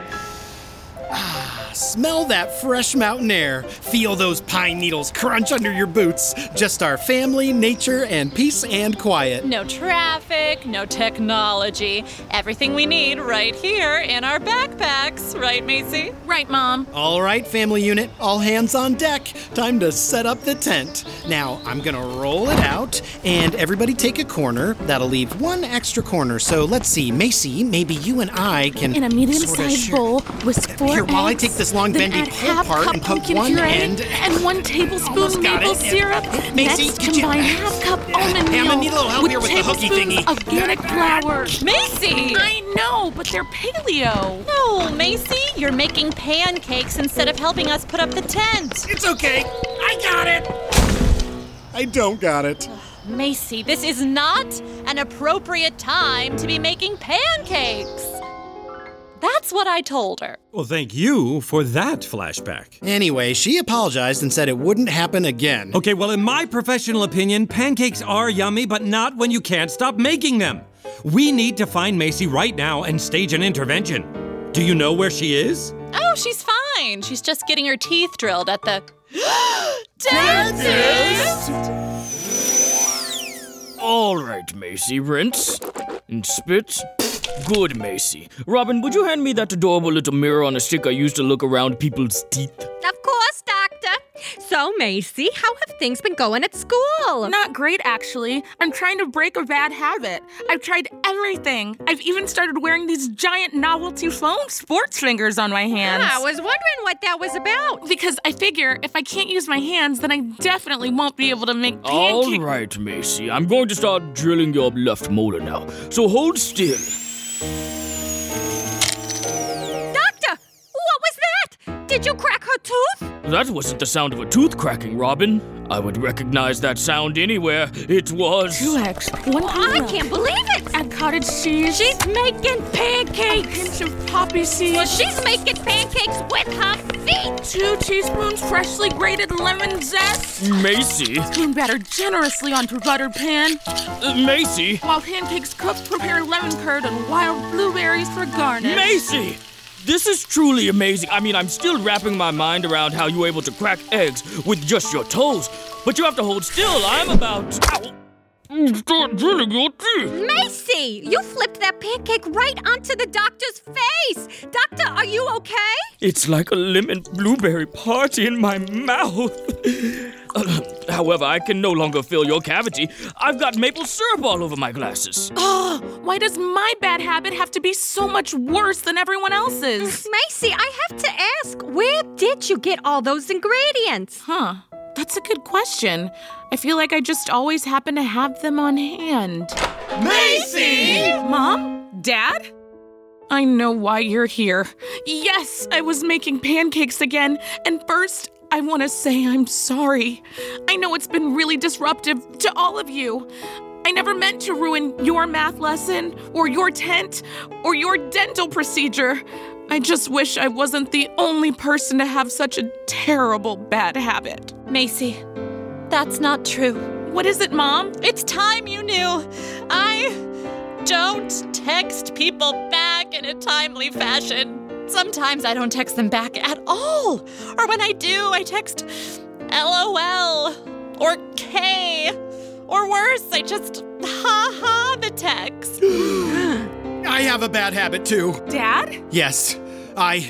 Ah, 1.14 1.51
smell 1.74 2.26
that 2.26 2.60
fresh 2.62 2.96
mountain 2.96 3.32
air. 3.32 3.64
Feel 3.64 4.16
those 4.16 4.42
pine 4.42 4.80
needles 4.80 5.12
crunch 5.12 5.52
under 5.52 5.72
your 5.72 5.88
boots. 5.88 6.34
Just 6.56 6.84
our 6.84 6.98
family, 6.98 7.54
nature, 7.54 8.06
and 8.06 8.34
peace 8.34 8.64
and 8.64 8.98
quiet. 8.98 9.46
No 9.46 9.64
traffic, 9.64 10.66
no 10.66 10.86
technology. 10.86 12.04
Everything 12.32 12.74
we 12.74 12.86
need 12.86 13.20
right 13.20 13.56
here 13.56 14.00
in 14.00 14.24
our 14.24 14.40
backpacks, 14.40 15.40
right, 15.40 15.66
Macy? 15.66 16.14
Right, 16.26 16.50
Mom. 16.50 16.88
All 16.94 17.22
right, 17.22 17.46
family 17.46 17.84
unit, 17.84 18.10
all 18.20 18.40
hands 18.40 18.76
on 18.76 18.96
deck. 18.96 19.34
Time 19.54 19.80
to 19.80 19.92
set 19.92 20.26
up 20.26 20.42
the 20.42 20.56
tent. 20.56 21.06
Now, 21.28 21.62
I'm 21.66 21.82
gonna 21.82 22.06
roll 22.06 22.50
it 22.50 22.60
out, 22.60 23.02
and 23.24 23.56
everybody 23.56 23.94
take 23.94 24.20
a 24.20 24.26
corner. 24.26 24.74
That'll 24.86 25.08
leave 25.08 25.40
one 25.42 25.64
extra 25.64 26.04
corner. 26.04 26.40
So 26.40 26.66
let's 26.66 26.88
see, 26.88 27.12
Macy, 27.12 27.64
maybe 27.64 27.96
you 27.96 28.22
and 28.22 28.32
I 28.32 28.70
can. 28.72 28.96
In 28.96 29.04
a 29.04 29.10
medium-sized 29.10 29.78
share- 29.78 29.96
bowl 29.96 30.24
with 30.46 30.66
four 30.78 30.88
Here, 30.88 31.04
while 31.04 31.26
I 31.26 31.32
eggs, 31.32 31.42
take 31.44 31.52
this 31.62 31.76
long 31.76 31.92
then 31.92 32.10
bendy 32.10 32.32
add 32.32 32.56
pole 32.56 32.64
part 32.64 32.86
cup 32.86 32.94
and 32.96 33.04
put 33.04 33.08
pumpkin 33.18 33.38
one 33.38 33.54
puree 33.54 33.70
end- 33.70 34.02
and 34.02 34.44
one 34.44 34.64
tablespoon 34.64 35.10
Almost 35.16 35.42
maple 35.42 35.72
it. 35.74 35.78
syrup. 35.78 36.24
Macy, 36.56 36.86
Next, 36.86 37.00
could 37.00 37.16
you- 37.16 37.22
combine 37.22 37.44
half 37.44 37.82
cup 37.84 38.00
almond 38.16 38.50
Hey, 38.50 38.60
I'm 38.62 38.80
need 38.80 38.88
a 38.92 38.96
little 38.96 39.10
help 39.10 39.22
with 39.22 39.32
here 39.32 39.40
with 39.40 39.52
the 39.52 39.62
hooky 39.62 39.90
tablespoons 39.90 40.26
thingy. 40.26 40.48
organic 40.48 40.80
flour. 40.82 41.44
Macy! 41.62 42.36
I 42.36 42.62
know, 42.76 43.12
but 43.16 43.28
they're 43.28 43.44
paleo. 43.44 44.44
No, 44.48 44.90
Macy, 44.90 45.38
you're 45.56 45.72
making 45.72 46.14
pancakes 46.14 46.98
instead 46.98 47.30
of 47.30 47.38
helping 47.38 47.70
us 47.70 47.86
put 47.86 48.00
up 48.00 48.10
the 48.10 48.22
tent. 48.22 48.88
It's 48.90 49.06
okay. 49.06 49.44
I 49.46 50.00
got 50.02 50.28
it. 50.28 50.48
I 51.76 51.86
don't 51.86 52.20
got 52.20 52.44
it. 52.44 52.68
Macy, 53.06 53.62
this 53.62 53.84
is 53.84 54.02
not 54.04 54.48
an 54.88 54.98
appropriate 54.98 55.78
time 55.78 56.36
to 56.38 56.48
be 56.48 56.58
making 56.58 56.98
pancakes. 56.98 58.11
That's 59.22 59.54
what 59.54 59.68
I 59.68 59.82
told 59.82 60.20
her. 60.22 60.38
Well, 60.52 60.66
thank 60.66 60.94
you 60.94 61.42
for 61.42 61.64
that 61.64 62.00
flashback. 62.02 62.80
Anyway, 62.82 63.34
she 63.34 63.58
apologized 63.58 64.24
and 64.24 64.34
said 64.34 64.50
it 64.50 64.58
wouldn't 64.58 64.90
happen 64.90 65.26
again. 65.26 65.72
Okay, 65.76 65.94
well, 65.94 66.12
in 66.12 66.22
my 66.22 66.46
professional 66.46 67.04
opinion, 67.04 67.48
pancakes 67.48 68.02
are 68.02 68.30
yummy, 68.30 68.66
but 68.66 68.84
not 68.84 69.16
when 69.16 69.32
you 69.32 69.40
can't 69.40 69.70
stop 69.70 69.96
making 69.98 70.40
them. 70.40 70.62
We 71.04 71.32
need 71.32 71.58
to 71.58 71.66
find 71.68 71.98
Macy 71.98 72.28
right 72.28 72.56
now 72.56 72.84
and 72.84 73.00
stage 73.00 73.34
an 73.34 73.44
intervention. 73.44 74.52
Do 74.52 74.64
you 74.64 74.76
know 74.76 74.92
where 74.94 75.12
she 75.12 75.36
is? 75.36 75.74
Oh, 75.94 76.16
she's 76.16 76.44
fine. 76.44 77.02
She's 77.02 77.22
just 77.22 77.46
getting 77.48 77.66
her 77.68 77.78
teeth 77.78 78.18
drilled 78.18 78.50
at 78.50 78.62
the 78.64 78.84
Dentist! 80.00 81.52
All 83.80 84.18
right, 84.18 84.54
Macy, 84.56 85.00
rinse 85.00 85.60
and 86.08 86.26
spit. 86.26 86.80
Good, 87.46 87.76
Macy. 87.78 88.30
Robin, 88.46 88.82
would 88.82 88.94
you 88.94 89.04
hand 89.06 89.24
me 89.24 89.34
that 89.34 89.52
adorable 89.52 89.92
little 89.92 90.14
mirror 90.14 90.44
on 90.44 90.56
a 90.56 90.60
stick 90.60 90.86
I 90.88 90.92
use 90.92 91.14
to 91.14 91.24
look 91.24 91.44
around 91.44 91.80
people's 91.80 92.24
teeth? 92.30 92.58
Of 92.60 93.02
course, 93.04 93.44
Doctor. 93.46 93.98
So, 94.40 94.72
Macy, 94.78 95.30
how 95.36 95.54
have 95.56 95.78
things 95.80 96.00
been 96.02 96.14
going 96.14 96.44
at 96.44 96.54
school? 96.56 97.28
Not 97.30 97.54
great, 97.54 97.82
actually. 97.84 98.44
I'm 98.60 98.72
trying 98.72 99.00
to 99.00 99.06
break 99.08 99.36
a 99.38 99.44
bad 99.44 99.72
habit. 99.72 100.22
I've 100.50 100.62
tried 100.62 100.88
everything. 101.06 101.76
I've 101.88 102.02
even 102.02 102.28
started 102.28 102.62
wearing 102.62 102.86
these 102.88 103.08
giant 103.10 103.54
novelty 103.54 104.10
foam 104.10 104.38
sports 104.48 105.00
fingers 105.00 105.38
on 105.40 105.50
my 105.52 105.68
hands. 105.68 106.04
Ah, 106.06 106.18
I 106.18 106.20
was 106.20 106.36
wondering 106.38 106.80
what 106.84 107.02
that 107.02 107.20
was 107.20 107.36
about. 107.36 107.88
Because 107.90 108.20
I 108.24 108.32
figure 108.32 108.78
if 108.84 108.96
I 108.96 109.02
can't 109.02 109.30
use 109.30 109.48
my 109.48 109.60
hands, 109.60 110.00
then 110.00 110.12
I 110.12 110.20
definitely 110.40 110.92
won't 110.92 111.18
be 111.18 111.30
able 111.32 111.48
to 111.48 111.54
make 111.54 111.78
All 111.84 112.22
pancakes. 112.24 112.44
right, 112.44 112.78
Macy. 112.80 113.32
I'm 113.32 113.48
going 113.48 113.68
to 113.70 113.76
start 113.76 114.14
drilling 114.14 114.54
your 114.54 114.72
left 114.72 115.10
molar 115.10 115.40
now. 115.40 115.68
So 115.90 116.08
hold 116.08 116.38
still. 116.38 116.78
Doctor, 117.42 117.81
Did 121.92 122.06
you 122.06 122.14
crack 122.14 122.42
her 122.46 122.58
tooth? 122.64 123.12
That 123.24 123.50
wasn't 123.50 123.82
the 123.82 123.86
sound 123.86 124.14
of 124.14 124.20
a 124.22 124.26
tooth 124.26 124.56
cracking, 124.58 124.98
Robin. 124.98 125.42
I 125.70 125.78
would 125.78 125.98
recognize 125.98 126.62
that 126.62 126.78
sound 126.78 127.18
anywhere. 127.18 127.70
It 127.74 128.14
was. 128.14 128.58
Two 128.58 128.78
eggs, 128.78 129.10
one 129.26 129.44
I 129.44 129.86
can't 129.90 130.08
believe 130.10 130.34
it. 130.56 130.74
Add 130.74 130.90
cottage 130.90 131.28
cheese. 131.44 131.78
She's 131.78 132.08
making 132.08 132.60
A 132.64 132.72
pancakes. 132.72 133.78
pinch 133.78 133.82
of 133.82 134.08
poppy 134.08 134.46
seeds. 134.46 134.78
Well, 134.78 134.86
she's 134.86 135.22
making 135.26 135.58
pancakes 135.66 136.18
with 136.32 136.48
her 136.54 136.76
feet. 137.06 137.44
Two 137.44 137.76
teaspoons 137.82 138.40
freshly 138.48 138.90
grated 138.92 139.30
lemon 139.38 139.82
zest. 139.82 140.50
Macy. 140.50 141.22
Spoon 141.24 141.52
batter 141.52 141.78
generously 141.78 142.54
onto 142.54 142.80
buttered 142.80 143.14
pan. 143.14 143.60
Uh, 143.68 144.16
Macy. 144.26 144.78
While 144.78 145.02
pancakes 145.02 145.54
cook, 145.54 145.76
prepare 145.86 146.24
lemon 146.24 146.54
curd 146.64 146.86
and 146.86 147.10
wild 147.10 147.52
blueberries 147.52 148.10
for 148.12 148.26
garnish. 148.28 148.78
Macy! 148.78 149.38
This 149.86 150.06
is 150.06 150.24
truly 150.24 150.70
amazing. 150.70 151.10
I 151.10 151.20
mean, 151.20 151.36
I'm 151.36 151.48
still 151.50 151.82
wrapping 151.82 152.16
my 152.16 152.30
mind 152.30 152.66
around 152.66 152.94
how 152.94 153.08
you 153.08 153.20
were 153.20 153.28
able 153.28 153.42
to 153.42 153.52
crack 153.52 153.80
eggs 153.92 154.22
with 154.46 154.64
just 154.66 154.94
your 154.94 155.04
toes. 155.06 155.50
But 155.86 155.98
you 155.98 156.06
have 156.06 156.16
to 156.18 156.24
hold 156.24 156.46
still. 156.46 156.82
I'm 156.86 157.10
about. 157.10 157.60
Ow. 157.74 158.01
Start 158.52 159.16
drilling 159.16 159.52
your 159.52 159.70
teeth. 159.72 160.12
Macy, 160.28 161.02
you 161.06 161.22
flipped 161.24 161.62
that 161.62 161.80
pancake 161.80 162.26
right 162.28 162.58
onto 162.68 162.96
the 162.98 163.06
doctor's 163.08 163.60
face. 163.60 164.46
Doctor, 164.52 164.90
are 164.90 165.06
you 165.06 165.26
okay? 165.38 165.56
It's 166.02 166.28
like 166.28 166.52
a 166.52 166.56
lemon 166.56 167.02
blueberry 167.14 167.66
party 167.66 168.28
in 168.28 168.40
my 168.42 168.58
mouth. 168.58 169.32
Uh, 170.36 170.62
However, 170.90 171.24
I 171.24 171.40
can 171.40 171.62
no 171.62 171.72
longer 171.72 172.04
fill 172.04 172.26
your 172.26 172.42
cavity. 172.42 172.90
I've 173.18 173.40
got 173.40 173.56
maple 173.58 173.86
syrup 173.86 174.24
all 174.26 174.44
over 174.44 174.58
my 174.58 174.72
glasses. 174.74 175.32
Oh, 175.38 175.80
why 176.02 176.18
does 176.18 176.38
my 176.38 176.74
bad 176.82 177.00
habit 177.00 177.34
have 177.34 177.52
to 177.52 177.62
be 177.62 177.74
so 177.74 178.08
much 178.08 178.34
worse 178.34 178.82
than 178.82 178.98
everyone 178.98 179.32
else's? 179.32 180.08
Macy, 180.12 180.54
I 180.54 180.72
have 180.90 180.98
to 181.02 181.10
ask, 181.46 181.62
where 181.64 182.04
did 182.16 182.50
you 182.50 182.58
get 182.58 182.80
all 182.84 183.02
those 183.02 183.30
ingredients? 183.30 184.20
Huh. 184.26 184.56
That's 184.96 185.18
a 185.18 185.22
good 185.22 185.44
question. 185.44 186.12
I 186.52 186.56
feel 186.56 186.76
like 186.76 186.94
I 186.94 187.00
just 187.00 187.30
always 187.30 187.64
happen 187.64 187.96
to 187.96 188.04
have 188.04 188.42
them 188.42 188.60
on 188.60 188.78
hand. 188.78 189.50
Macy! 190.04 191.14
Mom? 191.30 191.90
Dad? 192.02 192.52
I 193.30 193.46
know 193.46 193.72
why 193.72 194.00
you're 194.00 194.26
here. 194.26 194.68
Yes, 195.06 195.68
I 195.72 195.80
was 195.82 196.04
making 196.04 196.42
pancakes 196.42 197.00
again, 197.00 197.40
and 197.66 197.82
first, 197.88 198.30
I 198.52 198.60
want 198.60 198.82
to 198.82 198.90
say 198.90 199.26
I'm 199.26 199.48
sorry. 199.48 200.22
I 200.68 200.76
know 200.76 200.94
it's 200.94 201.08
been 201.08 201.34
really 201.34 201.56
disruptive 201.56 202.38
to 202.40 202.52
all 202.58 202.78
of 202.78 202.90
you. 202.90 203.30
I 203.86 203.92
never 203.92 204.14
meant 204.14 204.42
to 204.42 204.54
ruin 204.54 205.04
your 205.04 205.26
math 205.26 205.58
lesson, 205.60 206.14
or 206.34 206.48
your 206.48 206.70
tent, 206.70 207.24
or 207.64 207.74
your 207.74 207.98
dental 208.10 208.50
procedure. 208.50 209.22
I 209.72 209.80
just 209.80 210.10
wish 210.10 210.38
I 210.38 210.50
wasn't 210.50 210.92
the 210.92 211.10
only 211.18 211.54
person 211.54 211.98
to 212.00 212.06
have 212.06 212.30
such 212.30 212.58
a 212.58 212.64
terrible 212.88 213.56
bad 213.56 213.96
habit. 213.96 214.54
Macy, 214.70 215.24
that's 215.88 216.20
not 216.20 216.44
true. 216.44 216.74
What 217.14 217.26
is 217.26 217.40
it, 217.40 217.54
Mom? 217.54 217.94
It's 218.04 218.22
time 218.26 218.68
you 218.68 218.84
knew. 218.84 219.26
I 219.70 220.10
don't 220.84 221.54
text 221.54 222.16
people 222.16 222.52
back 222.70 223.14
in 223.14 223.24
a 223.24 223.34
timely 223.34 223.92
fashion. 223.92 224.90
Sometimes 224.90 225.46
I 225.46 225.54
don't 225.54 225.72
text 225.72 225.96
them 225.96 226.10
back 226.10 226.38
at 226.38 226.60
all. 226.68 227.22
Or 227.58 227.66
when 227.66 227.80
I 227.80 227.94
do, 227.94 228.34
I 228.34 228.44
text 228.44 228.86
LOL 229.52 230.54
or 231.00 231.16
K. 231.38 232.12
Or 232.68 232.90
worse, 232.92 233.32
I 233.32 233.42
just 233.42 233.86
ha 234.04 234.52
ha 234.62 234.98
the 235.02 235.12
text. 235.12 235.82
I 237.08 237.22
have 237.22 237.42
a 237.42 237.50
bad 237.50 237.74
habit 237.74 238.06
too. 238.06 238.34
Dad? 238.50 239.04
Yes, 239.12 239.60
I. 239.98 240.30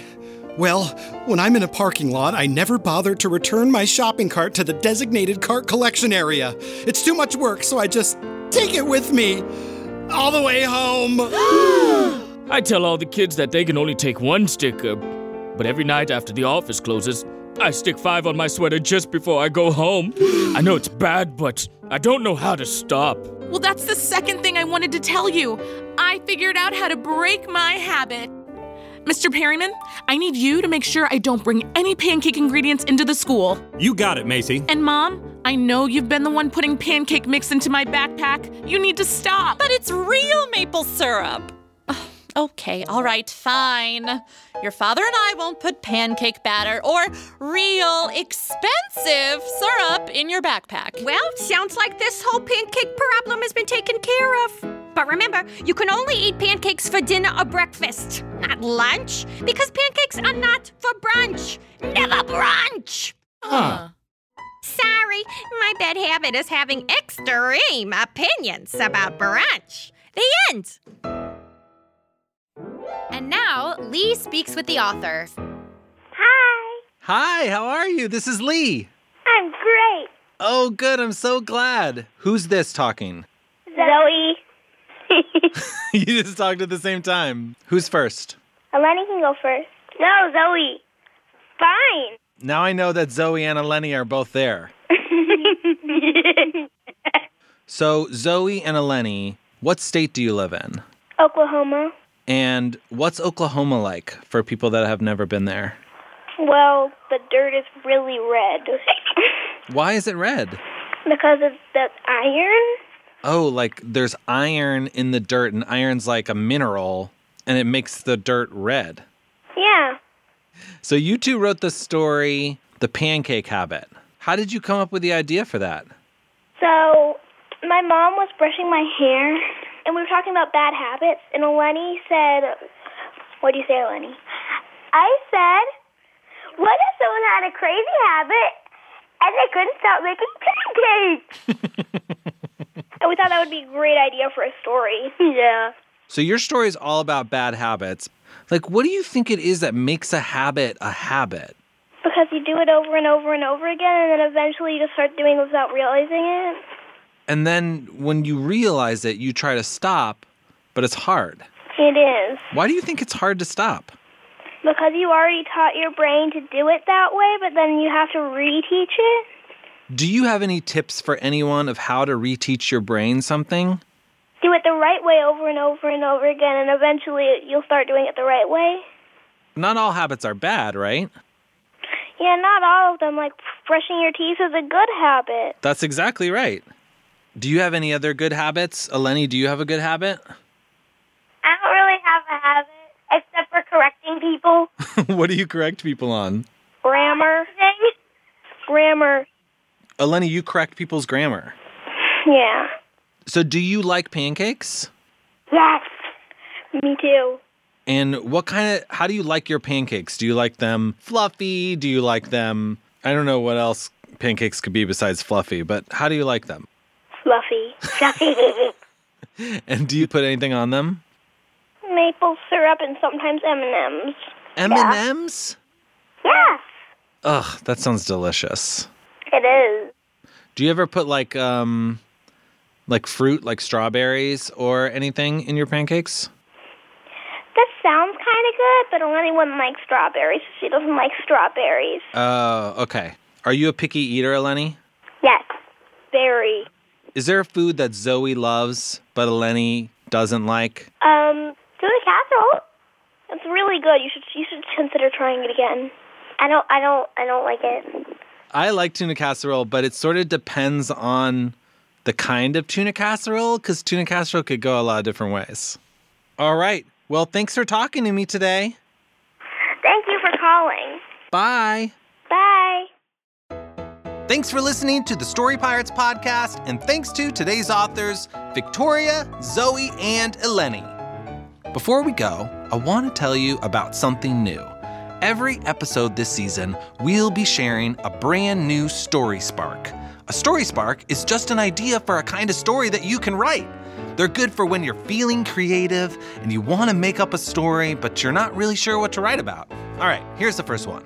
Well, 0.57 0.85
when 1.27 1.39
I'm 1.39 1.55
in 1.55 1.63
a 1.63 1.67
parking 1.67 2.11
lot, 2.11 2.33
I 2.33 2.45
never 2.45 2.77
bother 2.77 3.15
to 3.15 3.29
return 3.29 3.71
my 3.71 3.85
shopping 3.85 4.27
cart 4.27 4.53
to 4.55 4.63
the 4.63 4.73
designated 4.73 5.41
cart 5.41 5.65
collection 5.65 6.11
area. 6.11 6.53
It's 6.59 7.03
too 7.03 7.13
much 7.13 7.35
work, 7.35 7.63
so 7.63 7.79
I 7.79 7.87
just 7.87 8.17
take 8.49 8.73
it 8.73 8.85
with 8.85 9.13
me 9.13 9.41
all 10.11 10.29
the 10.29 10.41
way 10.41 10.63
home. 10.63 11.19
I 12.51 12.59
tell 12.61 12.83
all 12.83 12.97
the 12.97 13.05
kids 13.05 13.37
that 13.37 13.51
they 13.51 13.63
can 13.63 13.77
only 13.77 13.95
take 13.95 14.19
one 14.19 14.45
sticker, 14.47 14.97
but 15.55 15.65
every 15.65 15.85
night 15.85 16.11
after 16.11 16.33
the 16.33 16.43
office 16.43 16.81
closes, 16.81 17.25
I 17.59 17.71
stick 17.71 17.97
five 17.97 18.27
on 18.27 18.35
my 18.35 18.47
sweater 18.47 18.79
just 18.79 19.09
before 19.09 19.41
I 19.41 19.47
go 19.47 19.71
home. 19.71 20.13
I 20.55 20.61
know 20.61 20.75
it's 20.75 20.89
bad, 20.89 21.37
but 21.37 21.67
I 21.89 21.97
don't 21.97 22.23
know 22.23 22.35
how 22.35 22.55
to 22.55 22.65
stop. 22.65 23.17
Well, 23.49 23.59
that's 23.59 23.85
the 23.85 23.95
second 23.95 24.43
thing 24.43 24.57
I 24.57 24.63
wanted 24.63 24.91
to 24.93 24.99
tell 24.99 25.29
you. 25.29 25.59
I 25.97 26.19
figured 26.25 26.57
out 26.57 26.73
how 26.73 26.87
to 26.87 26.97
break 26.97 27.49
my 27.49 27.73
habit. 27.73 28.29
Mr. 29.05 29.31
Perryman, 29.31 29.73
I 30.07 30.17
need 30.17 30.35
you 30.35 30.61
to 30.61 30.67
make 30.67 30.83
sure 30.83 31.07
I 31.09 31.17
don't 31.17 31.43
bring 31.43 31.69
any 31.75 31.95
pancake 31.95 32.37
ingredients 32.37 32.83
into 32.83 33.03
the 33.03 33.15
school. 33.15 33.57
You 33.79 33.95
got 33.95 34.19
it, 34.19 34.27
Macy. 34.27 34.63
And 34.69 34.83
Mom, 34.83 35.39
I 35.43 35.55
know 35.55 35.87
you've 35.87 36.07
been 36.07 36.23
the 36.23 36.29
one 36.29 36.51
putting 36.51 36.77
pancake 36.77 37.25
mix 37.25 37.51
into 37.51 37.71
my 37.71 37.83
backpack. 37.83 38.69
You 38.69 38.77
need 38.77 38.97
to 38.97 39.05
stop. 39.05 39.57
But 39.57 39.71
it's 39.71 39.89
real 39.89 40.47
maple 40.49 40.83
syrup. 40.83 41.51
Okay, 42.33 42.85
all 42.85 43.03
right, 43.03 43.29
fine. 43.29 44.05
Your 44.63 44.71
father 44.71 45.01
and 45.01 45.13
I 45.13 45.33
won't 45.37 45.59
put 45.59 45.81
pancake 45.81 46.41
batter 46.45 46.79
or 46.81 47.05
real 47.39 48.09
expensive 48.13 49.43
syrup 49.59 50.09
in 50.13 50.29
your 50.29 50.41
backpack. 50.41 51.03
Well, 51.03 51.19
sounds 51.35 51.75
like 51.75 51.99
this 51.99 52.23
whole 52.25 52.39
pancake 52.39 52.95
problem 52.95 53.41
has 53.41 53.51
been 53.51 53.65
taken 53.65 53.97
care 53.99 54.45
of. 54.45 54.80
But 54.93 55.07
remember, 55.07 55.43
you 55.65 55.73
can 55.73 55.89
only 55.89 56.15
eat 56.15 56.37
pancakes 56.37 56.89
for 56.89 57.01
dinner 57.01 57.31
or 57.37 57.45
breakfast, 57.45 58.23
not 58.39 58.61
lunch, 58.61 59.25
because 59.43 59.71
pancakes 59.71 60.17
are 60.17 60.33
not 60.33 60.71
for 60.79 60.91
brunch. 60.99 61.59
Never 61.81 62.23
brunch. 62.23 63.13
Huh. 63.43 63.89
Sorry, 64.63 65.23
my 65.59 65.73
bad 65.79 65.97
habit 65.97 66.35
is 66.35 66.47
having 66.47 66.87
extreme 66.89 67.93
opinions 67.93 68.75
about 68.75 69.17
brunch. 69.17 69.91
The 70.13 70.23
end. 70.51 70.79
And 73.11 73.29
now, 73.29 73.75
Lee 73.79 74.15
speaks 74.15 74.55
with 74.55 74.67
the 74.67 74.79
author. 74.79 75.27
Hi. 76.11 76.81
Hi, 76.99 77.49
how 77.49 77.65
are 77.65 77.87
you? 77.87 78.07
This 78.07 78.27
is 78.27 78.41
Lee. 78.41 78.89
I'm 79.25 79.51
great. 79.51 80.07
Oh, 80.39 80.69
good. 80.69 80.99
I'm 80.99 81.11
so 81.13 81.39
glad. 81.41 82.07
Who's 82.17 82.47
this 82.47 82.73
talking? 82.73 83.25
Zoe. 83.75 84.35
you 85.93 86.23
just 86.23 86.37
talked 86.37 86.61
at 86.61 86.69
the 86.69 86.79
same 86.79 87.01
time. 87.01 87.55
Who's 87.67 87.87
first? 87.87 88.35
Eleni 88.73 89.05
can 89.07 89.21
go 89.21 89.33
first. 89.41 89.67
No, 89.99 90.31
Zoe. 90.31 90.77
Fine. 91.59 92.17
Now 92.41 92.63
I 92.63 92.73
know 92.73 92.91
that 92.91 93.11
Zoe 93.11 93.43
and 93.43 93.59
Eleni 93.59 93.95
are 93.95 94.05
both 94.05 94.31
there. 94.33 94.71
So, 97.73 98.09
Zoe 98.11 98.61
and 98.61 98.75
Eleni, 98.75 99.37
what 99.61 99.79
state 99.79 100.11
do 100.11 100.21
you 100.21 100.35
live 100.35 100.51
in? 100.51 100.81
Oklahoma. 101.21 101.91
And 102.27 102.77
what's 102.89 103.17
Oklahoma 103.21 103.81
like 103.81 104.11
for 104.25 104.43
people 104.43 104.69
that 104.71 104.85
have 104.85 104.99
never 104.99 105.25
been 105.25 105.45
there? 105.45 105.77
Well, 106.37 106.91
the 107.09 107.19
dirt 107.31 107.57
is 107.57 107.63
really 107.85 108.19
red 108.19 108.67
Why 109.71 109.93
is 109.93 110.05
it 110.05 110.17
red? 110.17 110.49
because 111.05 111.39
of 111.41 111.53
the 111.73 111.87
iron. 112.09 112.77
Oh, 113.23 113.47
like 113.47 113.79
there's 113.83 114.15
iron 114.27 114.87
in 114.87 115.11
the 115.11 115.19
dirt, 115.19 115.53
and 115.53 115.63
iron's 115.65 116.07
like 116.07 116.29
a 116.29 116.35
mineral, 116.35 117.11
and 117.45 117.57
it 117.57 117.65
makes 117.65 118.01
the 118.01 118.17
dirt 118.17 118.49
red. 118.51 119.03
Yeah. 119.55 119.97
So, 120.81 120.95
you 120.95 121.17
two 121.17 121.37
wrote 121.37 121.61
the 121.61 121.71
story, 121.71 122.59
The 122.79 122.87
Pancake 122.87 123.47
Habit. 123.47 123.87
How 124.19 124.35
did 124.35 124.51
you 124.51 124.61
come 124.61 124.79
up 124.79 124.91
with 124.91 125.01
the 125.01 125.13
idea 125.13 125.45
for 125.45 125.59
that? 125.59 125.85
So, 126.59 127.17
my 127.67 127.81
mom 127.81 128.13
was 128.15 128.29
brushing 128.37 128.69
my 128.69 128.85
hair, 128.97 129.35
and 129.85 129.95
we 129.95 130.01
were 130.01 130.07
talking 130.07 130.31
about 130.31 130.51
bad 130.53 130.73
habits, 130.73 131.21
and 131.33 131.43
Eleni 131.43 131.97
said, 132.09 132.55
What 133.41 133.53
do 133.53 133.59
you 133.59 133.65
say, 133.67 133.75
Eleni? 133.75 134.13
I 134.93 135.09
said, 135.29 135.65
What 136.57 136.77
if 136.77 136.93
someone 136.97 137.25
had 137.37 137.49
a 137.49 137.53
crazy 137.53 137.97
habit 138.07 138.51
and 139.21 139.31
they 139.37 139.49
couldn't 139.53 139.77
stop 139.79 140.03
making 140.03 140.33
pancakes? 140.41 142.17
and 143.01 143.09
we 143.09 143.15
thought 143.15 143.29
that 143.29 143.39
would 143.39 143.49
be 143.49 143.63
a 143.63 143.71
great 143.73 143.97
idea 143.97 144.29
for 144.33 144.43
a 144.43 144.51
story. 144.61 145.11
Yeah. 145.19 145.71
So, 146.07 146.19
your 146.19 146.39
story 146.39 146.67
is 146.67 146.75
all 146.75 146.99
about 146.99 147.29
bad 147.29 147.55
habits. 147.55 148.09
Like, 148.49 148.69
what 148.69 148.83
do 148.83 148.89
you 148.89 149.01
think 149.01 149.31
it 149.31 149.39
is 149.39 149.61
that 149.61 149.73
makes 149.73 150.11
a 150.11 150.19
habit 150.19 150.77
a 150.81 150.91
habit? 150.91 151.55
Because 152.03 152.27
you 152.33 152.43
do 152.43 152.57
it 152.57 152.67
over 152.67 152.97
and 152.97 153.07
over 153.07 153.33
and 153.33 153.45
over 153.45 153.65
again, 153.65 154.11
and 154.11 154.19
then 154.19 154.19
eventually 154.19 154.73
you 154.73 154.79
just 154.79 154.91
start 154.91 155.15
doing 155.15 155.37
it 155.37 155.41
without 155.41 155.71
realizing 155.71 156.25
it. 156.25 156.57
And 157.29 157.47
then 157.47 157.87
when 157.97 158.25
you 158.25 158.37
realize 158.39 159.05
it, 159.05 159.17
you 159.17 159.31
try 159.31 159.55
to 159.55 159.63
stop, 159.63 160.25
but 160.73 160.83
it's 160.83 160.95
hard. 160.95 161.43
It 161.79 161.95
is. 161.95 162.37
Why 162.53 162.67
do 162.67 162.73
you 162.73 162.81
think 162.81 163.01
it's 163.01 163.13
hard 163.13 163.39
to 163.39 163.45
stop? 163.45 163.93
Because 164.63 164.91
you 164.93 165.09
already 165.09 165.43
taught 165.45 165.75
your 165.75 165.91
brain 165.91 166.31
to 166.31 166.41
do 166.41 166.67
it 166.67 166.83
that 166.87 167.09
way, 167.13 167.37
but 167.39 167.53
then 167.55 167.79
you 167.79 167.89
have 167.89 168.11
to 168.11 168.17
reteach 168.17 168.93
it. 168.99 169.25
Do 169.93 170.07
you 170.07 170.23
have 170.23 170.41
any 170.41 170.61
tips 170.61 171.01
for 171.01 171.17
anyone 171.17 171.67
of 171.67 171.77
how 171.77 172.05
to 172.05 172.13
reteach 172.13 172.71
your 172.71 172.79
brain 172.79 173.21
something? 173.21 173.81
Do 174.41 174.53
it 174.53 174.61
the 174.63 174.71
right 174.71 175.03
way 175.03 175.21
over 175.25 175.49
and 175.49 175.57
over 175.59 175.89
and 175.89 176.03
over 176.03 176.29
again, 176.29 176.55
and 176.55 176.69
eventually 176.69 177.27
you'll 177.45 177.63
start 177.63 177.87
doing 177.87 178.05
it 178.07 178.15
the 178.15 178.23
right 178.23 178.49
way. 178.49 178.79
Not 179.55 179.75
all 179.75 179.91
habits 179.91 180.23
are 180.23 180.33
bad, 180.33 180.75
right? 180.75 181.09
Yeah, 182.19 182.37
not 182.37 182.63
all 182.63 182.93
of 182.93 182.99
them. 183.01 183.17
Like 183.17 183.33
brushing 183.67 183.99
your 184.01 184.11
teeth 184.13 184.37
is 184.39 184.53
a 184.53 184.61
good 184.61 184.89
habit. 184.97 185.57
That's 185.61 185.83
exactly 185.83 186.31
right. 186.31 186.63
Do 187.37 187.49
you 187.49 187.59
have 187.59 187.73
any 187.73 187.93
other 187.93 188.13
good 188.13 188.31
habits? 188.31 188.87
Eleni, 188.89 189.27
do 189.27 189.37
you 189.37 189.47
have 189.47 189.59
a 189.59 189.65
good 189.65 189.79
habit? 189.79 190.19
I 191.43 191.55
don't 191.61 191.71
really 191.73 191.99
have 192.03 192.23
a 192.29 192.41
habit 192.41 192.69
except 193.11 193.49
for 193.49 193.63
correcting 193.69 194.19
people. 194.21 195.15
what 195.17 195.29
do 195.29 195.35
you 195.35 195.47
correct 195.47 195.83
people 195.83 196.11
on? 196.11 196.45
Grammar. 196.81 197.45
Grammar. 198.67 199.27
Eleni, 200.01 200.27
you 200.27 200.41
correct 200.41 200.75
people's 200.77 201.05
grammar. 201.05 201.53
Yeah. 202.25 202.67
So, 203.27 203.43
do 203.43 203.59
you 203.59 203.83
like 203.83 204.09
pancakes? 204.09 204.89
Yes. 205.51 205.83
Me 206.81 206.97
too. 206.99 207.37
And 207.85 208.15
what 208.31 208.47
kind 208.47 208.77
of, 208.77 208.85
how 208.89 209.05
do 209.05 209.13
you 209.13 209.21
like 209.21 209.47
your 209.47 209.59
pancakes? 209.59 210.17
Do 210.17 210.25
you 210.25 210.33
like 210.33 210.57
them 210.57 210.95
fluffy? 210.97 211.75
Do 211.75 211.87
you 211.87 212.01
like 212.01 212.31
them, 212.31 212.79
I 213.03 213.13
don't 213.13 213.27
know 213.27 213.39
what 213.39 213.57
else 213.57 213.91
pancakes 214.17 214.59
could 214.59 214.73
be 214.73 214.85
besides 214.85 215.21
fluffy, 215.21 215.61
but 215.61 215.85
how 215.91 216.09
do 216.09 216.15
you 216.15 216.25
like 216.25 216.47
them? 216.47 216.67
Fluffy. 217.23 217.75
Fluffy. 217.79 218.35
And 219.65 219.87
do 219.87 219.97
you 219.97 220.07
put 220.07 220.23
anything 220.23 220.53
on 220.53 220.69
them? 220.69 221.01
Maple 221.89 222.37
syrup 222.49 222.77
and 222.79 222.95
sometimes 223.01 223.41
M&Ms. 223.47 224.13
M&Ms? 224.57 225.55
Yes. 226.23 226.59
Ugh, 227.23 227.59
that 227.63 227.79
sounds 227.79 228.05
delicious. 228.05 228.87
It 229.31 229.45
is. 229.45 229.93
Do 230.55 230.63
you 230.63 230.69
ever 230.69 230.87
put 230.87 231.07
like 231.07 231.35
um 231.35 231.99
like 232.87 233.07
fruit 233.07 233.43
like 233.43 233.61
strawberries 233.61 234.49
or 234.51 234.91
anything 234.91 235.43
in 235.43 235.55
your 235.55 235.65
pancakes? 235.65 236.29
That 237.55 237.67
sounds 237.83 238.15
kind 238.17 238.45
of 238.49 238.53
good, 238.57 238.85
but 238.91 239.01
Eleni 239.01 239.35
wouldn't 239.35 239.57
like 239.57 239.75
strawberries. 239.83 240.41
She 240.59 240.69
doesn't 240.69 240.95
like 240.95 241.11
strawberries. 241.23 242.01
Oh, 242.13 242.75
okay. 242.83 243.15
Are 243.45 243.53
you 243.53 243.69
a 243.69 243.73
picky 243.73 243.99
eater, 243.99 244.33
Eleni? 244.33 244.77
Yes. 245.23 245.43
Very. 246.11 246.65
Is 247.15 247.25
there 247.25 247.39
a 247.39 247.45
food 247.45 247.77
that 247.77 247.93
Zoe 247.93 248.35
loves 248.35 249.01
but 249.13 249.27
Eleni 249.27 249.89
doesn't 250.09 250.45
like? 250.45 250.91
Um, 251.01 251.53
tuna 251.79 251.99
casserole. 252.05 252.61
It's 253.31 253.45
really 253.45 253.81
good. 253.81 254.01
You 254.03 254.09
should 254.13 254.23
you 254.35 254.45
should 254.49 254.63
consider 254.75 255.09
trying 255.15 255.39
it 255.39 255.51
again. 255.51 255.89
I 256.39 256.47
don't 256.47 256.65
I 256.69 256.79
don't 256.79 257.07
I 257.17 257.25
don't 257.25 257.43
like 257.43 257.59
it. 257.63 258.10
I 258.53 258.71
like 258.71 258.93
tuna 258.93 259.15
casserole, 259.15 259.65
but 259.65 259.83
it 259.83 259.93
sort 259.93 260.17
of 260.17 260.27
depends 260.27 260.91
on 260.91 261.55
the 262.03 262.13
kind 262.13 262.55
of 262.55 262.67
tuna 262.67 262.91
casserole 262.93 263.57
because 263.57 263.81
tuna 263.81 264.05
casserole 264.05 264.43
could 264.43 264.61
go 264.61 264.79
a 264.79 264.83
lot 264.83 264.99
of 264.99 265.05
different 265.05 265.33
ways. 265.33 265.77
All 266.37 266.57
right. 266.57 266.85
Well, 267.07 267.25
thanks 267.25 267.55
for 267.55 267.65
talking 267.65 268.03
to 268.05 268.11
me 268.11 268.25
today. 268.25 268.75
Thank 269.83 270.05
you 270.07 270.19
for 270.21 270.37
calling. 270.37 270.99
Bye. 271.31 271.91
Bye. 272.29 272.85
Thanks 274.27 274.49
for 274.49 274.61
listening 274.61 275.03
to 275.05 275.15
the 275.15 275.25
Story 275.25 275.57
Pirates 275.57 275.91
podcast, 275.91 276.63
and 276.67 276.81
thanks 276.81 277.11
to 277.13 277.31
today's 277.31 277.69
authors, 277.69 278.29
Victoria, 278.53 279.29
Zoe, 279.41 279.91
and 279.99 280.37
Eleni. 280.39 280.87
Before 281.73 282.01
we 282.01 282.11
go, 282.11 282.49
I 282.71 282.77
want 282.77 283.07
to 283.07 283.19
tell 283.19 283.35
you 283.35 283.57
about 283.59 283.95
something 283.95 284.43
new. 284.43 284.65
Every 285.21 285.59
episode 285.67 286.15
this 286.15 286.29
season, 286.29 286.75
we'll 286.99 287.29
be 287.29 287.45
sharing 287.45 287.95
a 288.03 288.09
brand 288.09 288.67
new 288.67 288.89
Story 288.89 289.39
Spark. 289.39 289.91
A 290.27 290.33
Story 290.33 290.63
Spark 290.63 291.05
is 291.09 291.23
just 291.23 291.51
an 291.51 291.59
idea 291.59 291.99
for 291.99 292.17
a 292.17 292.23
kind 292.23 292.49
of 292.49 292.55
story 292.55 292.89
that 292.89 293.05
you 293.05 293.19
can 293.19 293.35
write. 293.35 293.67
They're 294.17 294.27
good 294.27 294.51
for 294.51 294.65
when 294.65 294.83
you're 294.83 294.95
feeling 294.95 295.45
creative 295.45 296.17
and 296.41 296.51
you 296.51 296.59
want 296.59 296.89
to 296.89 296.95
make 296.95 297.19
up 297.19 297.35
a 297.35 297.37
story, 297.37 297.93
but 297.93 298.23
you're 298.23 298.31
not 298.31 298.55
really 298.55 298.75
sure 298.75 298.97
what 298.97 299.11
to 299.11 299.21
write 299.21 299.39
about. 299.39 299.71
All 299.99 300.07
right, 300.07 300.23
here's 300.37 300.57
the 300.57 300.63
first 300.63 300.87
one 300.87 301.03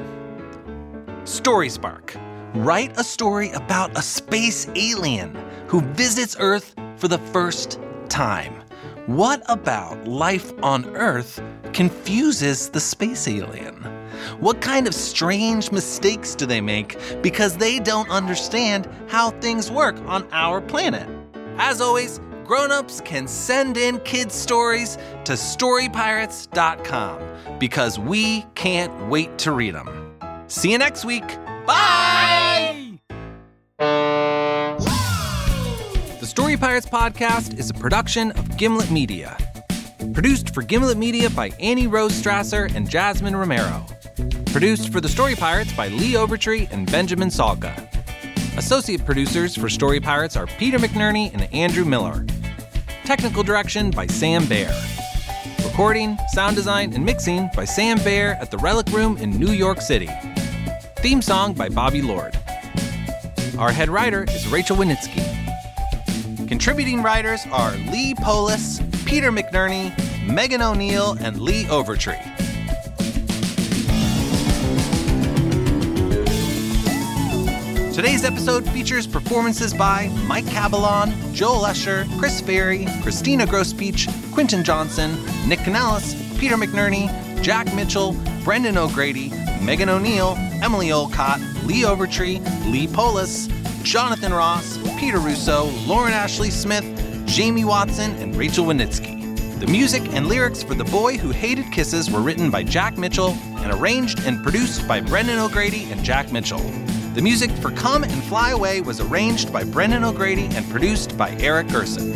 Story 1.26 1.68
Spark. 1.68 2.16
Write 2.54 2.98
a 2.98 3.04
story 3.04 3.52
about 3.52 3.98
a 3.98 4.02
space 4.02 4.66
alien 4.76 5.36
who 5.68 5.82
visits 5.82 6.38
Earth 6.40 6.74
for 6.96 7.10
the 7.10 7.18
first 7.18 7.82
time. 8.08 8.62
What 9.08 9.44
about 9.50 10.08
life 10.08 10.54
on 10.64 10.86
Earth 10.96 11.44
confuses 11.74 12.70
the 12.70 12.80
space 12.80 13.28
alien? 13.28 14.05
What 14.40 14.62
kind 14.62 14.88
of 14.88 14.94
strange 14.94 15.72
mistakes 15.72 16.36
do 16.36 16.46
they 16.46 16.62
make 16.62 16.98
because 17.22 17.58
they 17.58 17.80
don't 17.80 18.10
understand 18.10 18.88
how 19.08 19.32
things 19.32 19.72
work 19.72 19.98
on 20.08 20.28
our 20.32 20.62
planet? 20.62 21.08
As 21.58 21.82
always, 21.82 22.20
grown-ups 22.46 23.02
can 23.02 23.28
send 23.28 23.78
in 23.78 24.00
kids' 24.02 24.36
stories 24.36 24.98
to 25.24 25.34
storypirates.com 25.34 27.60
because 27.60 27.98
we 27.98 28.46
can't 28.56 29.10
wait 29.10 29.38
to 29.40 29.52
read 29.52 29.74
them. 29.74 30.16
See 30.48 30.72
you 30.72 30.78
next 30.78 31.06
week. 31.06 31.26
Bye! 31.66 33.00
The 36.20 36.26
Story 36.26 36.58
Pirates 36.58 36.88
podcast 36.88 37.58
is 37.58 37.70
a 37.70 37.74
production 37.74 38.32
of 38.32 38.58
Gimlet 38.58 38.92
Media. 38.92 39.38
Produced 40.14 40.54
for 40.54 40.62
Gimlet 40.62 40.98
Media 40.98 41.30
by 41.30 41.50
Annie 41.60 41.88
Rose 41.88 42.14
Strasser 42.14 42.74
and 42.76 42.90
Jasmine 42.90 43.36
Romero. 43.36 43.86
Produced 44.56 44.90
for 44.94 45.02
The 45.02 45.10
Story 45.10 45.36
Pirates 45.36 45.74
by 45.74 45.90
Lee 45.90 46.14
Overtree 46.14 46.72
and 46.72 46.90
Benjamin 46.90 47.28
Salka. 47.28 47.76
Associate 48.58 49.04
producers 49.04 49.54
for 49.54 49.68
Story 49.68 50.00
Pirates 50.00 50.38
are 50.38 50.48
Peter 50.48 50.80
McNerney 50.80 51.34
and 51.34 51.54
Andrew 51.54 51.84
Miller. 51.84 52.26
Technical 53.04 53.44
direction 53.44 53.92
by 53.92 54.08
Sam 54.08 54.46
Baer. 54.48 54.74
Recording, 55.66 56.18
sound 56.30 56.56
design, 56.56 56.94
and 56.94 57.04
mixing 57.04 57.50
by 57.54 57.66
Sam 57.66 57.98
Baer 57.98 58.38
at 58.40 58.50
the 58.50 58.58
Relic 58.60 58.88
Room 58.94 59.18
in 59.18 59.38
New 59.38 59.52
York 59.52 59.82
City. 59.82 60.10
Theme 61.00 61.22
song 61.22 61.54
by 61.54 61.68
Bobby 61.68 62.02
Lord. 62.02 62.40
Our 63.58 63.74
head 63.74 63.90
writer 63.90 64.24
is 64.24 64.48
Rachel 64.48 64.78
Winitsky. 64.78 65.28
Contributing 66.48 67.04
writers 67.04 67.46
are 67.52 67.76
Lee 67.92 68.16
Polis, 68.16 68.80
Peter 69.04 69.34
McNerney, 69.34 69.92
Megan 70.26 70.62
O'Neill, 70.62 71.18
and 71.20 71.42
Lee 71.42 71.66
Overtree. 71.66 72.35
Today's 77.96 78.26
episode 78.26 78.70
features 78.72 79.08
performances 79.08 79.74
by 79.74 80.10
Mike 80.28 80.44
Cabellon, 80.44 81.14
Joel 81.34 81.62
Escher, 81.62 82.06
Chris 82.20 82.42
Ferry, 82.42 82.88
Christina 83.02 83.46
Grospeach, 83.46 84.12
Quinton 84.34 84.66
Johnson, 84.66 85.12
Nick 85.48 85.60
Canellis, 85.60 86.14
Peter 86.38 86.58
McNerney, 86.58 87.08
Jack 87.42 87.74
Mitchell, 87.74 88.12
Brendan 88.44 88.78
O'Grady, 88.78 89.30
Megan 89.62 89.88
O'Neill, 89.88 90.36
Emily 90.62 90.92
Olcott, 90.92 91.40
Lee 91.64 91.84
Overtree, 91.84 92.44
Lee 92.70 92.86
Polis, 92.86 93.48
Jonathan 93.82 94.34
Ross, 94.34 94.78
Peter 95.00 95.20
Russo, 95.20 95.68
Lauren 95.88 96.12
Ashley 96.12 96.50
Smith, 96.50 96.84
Jamie 97.26 97.64
Watson, 97.64 98.12
and 98.16 98.36
Rachel 98.36 98.66
Winitsky. 98.66 99.16
The 99.62 99.68
music 99.68 100.04
and 100.14 100.28
lyrics 100.28 100.62
for 100.62 100.76
The 100.76 100.84
Boy 100.84 101.18
Who 101.18 101.32
Hated 101.32 101.72
Kisses 101.72 102.12
were 102.12 102.20
written 102.20 102.52
by 102.52 102.62
Jack 102.62 102.98
Mitchell 102.98 103.38
and 103.60 103.72
arranged 103.72 104.20
and 104.26 104.44
produced 104.44 104.86
by 104.86 105.00
Brendan 105.00 105.40
O'Grady 105.40 105.90
and 105.94 106.04
Jack 106.04 106.34
Mitchell. 106.34 106.60
The 107.16 107.22
music 107.22 107.50
for 107.50 107.72
Come 107.72 108.04
and 108.04 108.24
Fly 108.26 108.50
Away 108.50 108.82
was 108.82 109.00
arranged 109.00 109.54
by 109.54 109.64
Brendan 109.64 110.04
O'Grady 110.04 110.50
and 110.52 110.70
produced 110.70 111.18
by 111.18 111.32
Eric 111.40 111.70
Gerson. 111.70 112.12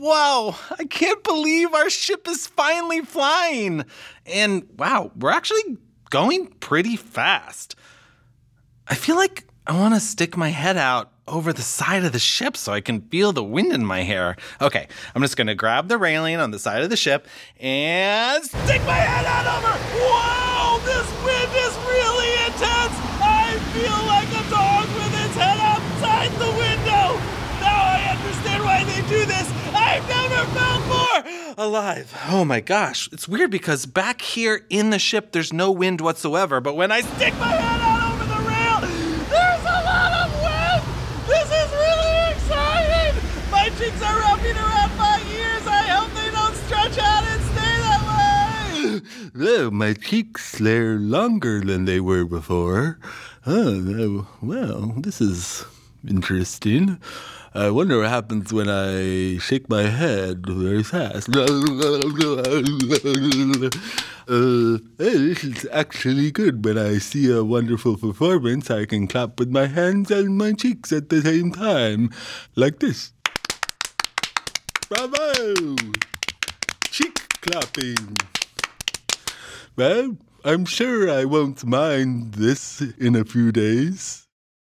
Wow, 0.00 0.56
I 0.76 0.86
can't 0.86 1.22
believe 1.22 1.72
our 1.74 1.88
ship 1.90 2.26
is 2.26 2.48
finally 2.48 3.02
flying. 3.02 3.84
And 4.26 4.66
wow, 4.76 5.12
we're 5.16 5.30
actually 5.30 5.78
going 6.10 6.48
pretty 6.58 6.96
fast. 6.96 7.76
I 8.88 8.96
feel 8.96 9.14
like 9.14 9.44
I 9.68 9.78
want 9.78 9.94
to 9.94 10.00
stick 10.00 10.36
my 10.36 10.48
head 10.48 10.76
out 10.76 11.12
over 11.30 11.52
the 11.52 11.62
side 11.62 12.04
of 12.04 12.12
the 12.12 12.18
ship 12.18 12.56
so 12.56 12.72
I 12.72 12.80
can 12.80 13.00
feel 13.00 13.32
the 13.32 13.44
wind 13.44 13.72
in 13.72 13.86
my 13.86 14.02
hair. 14.02 14.36
Okay, 14.60 14.88
I'm 15.14 15.22
just 15.22 15.36
gonna 15.36 15.54
grab 15.54 15.88
the 15.88 15.96
railing 15.96 16.36
on 16.36 16.50
the 16.50 16.58
side 16.58 16.82
of 16.82 16.90
the 16.90 16.96
ship 16.96 17.26
and 17.58 18.44
stick 18.44 18.82
my 18.84 18.98
head 18.98 19.24
out 19.24 19.46
over. 19.46 19.72
Whoa, 19.96 20.78
this 20.84 21.08
wind 21.24 21.50
is 21.54 21.74
really 21.86 22.32
intense. 22.44 22.94
I 23.22 23.58
feel 23.72 24.00
like 24.06 24.28
a 24.28 24.44
dog 24.50 24.86
with 24.94 25.24
its 25.24 25.36
head 25.36 25.58
outside 25.58 26.30
the 26.32 26.50
window. 26.58 27.20
Now 27.60 27.80
I 27.94 28.16
understand 28.16 28.64
why 28.64 28.84
they 28.84 29.00
do 29.08 29.24
this. 29.26 29.50
I've 29.74 30.06
never 30.08 30.46
felt 30.52 30.86
more 30.86 31.54
alive. 31.58 32.12
Oh 32.28 32.44
my 32.44 32.60
gosh, 32.60 33.08
it's 33.12 33.28
weird 33.28 33.50
because 33.50 33.86
back 33.86 34.20
here 34.20 34.64
in 34.70 34.90
the 34.90 34.98
ship 34.98 35.32
there's 35.32 35.52
no 35.52 35.70
wind 35.70 36.00
whatsoever, 36.00 36.60
but 36.60 36.74
when 36.74 36.90
I 36.90 37.02
stick 37.02 37.34
my 37.38 37.48
head 37.48 37.80
out 37.80 38.14
over 38.14 38.24
the 38.24 38.40
rail, 38.48 38.80
there's 39.28 39.64
a 39.64 39.80
lot 39.84 40.12
of 40.24 40.32
wind. 40.42 40.82
This 41.28 41.48
is 41.52 41.70
really 41.70 42.32
exciting. 42.32 43.14
My 43.50 43.68
cheeks 43.78 44.02
are 44.02 44.18
wrapping 44.18 44.56
around 44.56 44.96
my 44.96 45.22
ears. 45.30 45.66
I 45.66 45.82
hope 45.92 46.10
they 46.14 46.30
don't 46.30 46.54
stretch 46.66 46.98
out 46.98 47.24
and 47.24 47.42
stay 47.52 47.60
Oh, 49.42 49.70
my 49.70 49.94
cheeks, 49.94 50.58
they're 50.58 50.98
longer 50.98 51.62
than 51.62 51.86
they 51.86 51.98
were 51.98 52.26
before. 52.26 52.98
Oh, 53.46 54.28
well, 54.42 54.92
this 54.98 55.22
is 55.22 55.64
interesting. 56.06 57.00
I 57.54 57.70
wonder 57.70 57.96
what 57.98 58.10
happens 58.10 58.52
when 58.52 58.68
I 58.68 59.38
shake 59.38 59.70
my 59.70 59.84
head 59.84 60.44
very 60.46 60.82
fast. 60.82 61.30
Uh, 64.30 64.78
hey, 64.98 65.16
this 65.16 65.42
is 65.42 65.66
actually 65.72 66.30
good. 66.30 66.64
When 66.64 66.78
I 66.78 66.98
see 66.98 67.32
a 67.32 67.42
wonderful 67.42 67.96
performance, 67.96 68.70
I 68.70 68.84
can 68.84 69.08
clap 69.08 69.40
with 69.40 69.50
my 69.50 69.66
hands 69.66 70.08
and 70.12 70.38
my 70.38 70.52
cheeks 70.52 70.92
at 70.92 71.08
the 71.08 71.20
same 71.20 71.50
time. 71.50 72.10
Like 72.54 72.78
this. 72.78 73.12
Bravo! 74.88 75.74
Cheek 76.92 77.18
clapping. 77.40 78.16
Well, 79.76 80.16
I'm 80.44 80.64
sure 80.64 81.10
I 81.10 81.24
won't 81.24 81.64
mind 81.64 82.34
this 82.34 82.80
in 82.80 83.14
a 83.14 83.24
few 83.24 83.52
days. 83.52 84.26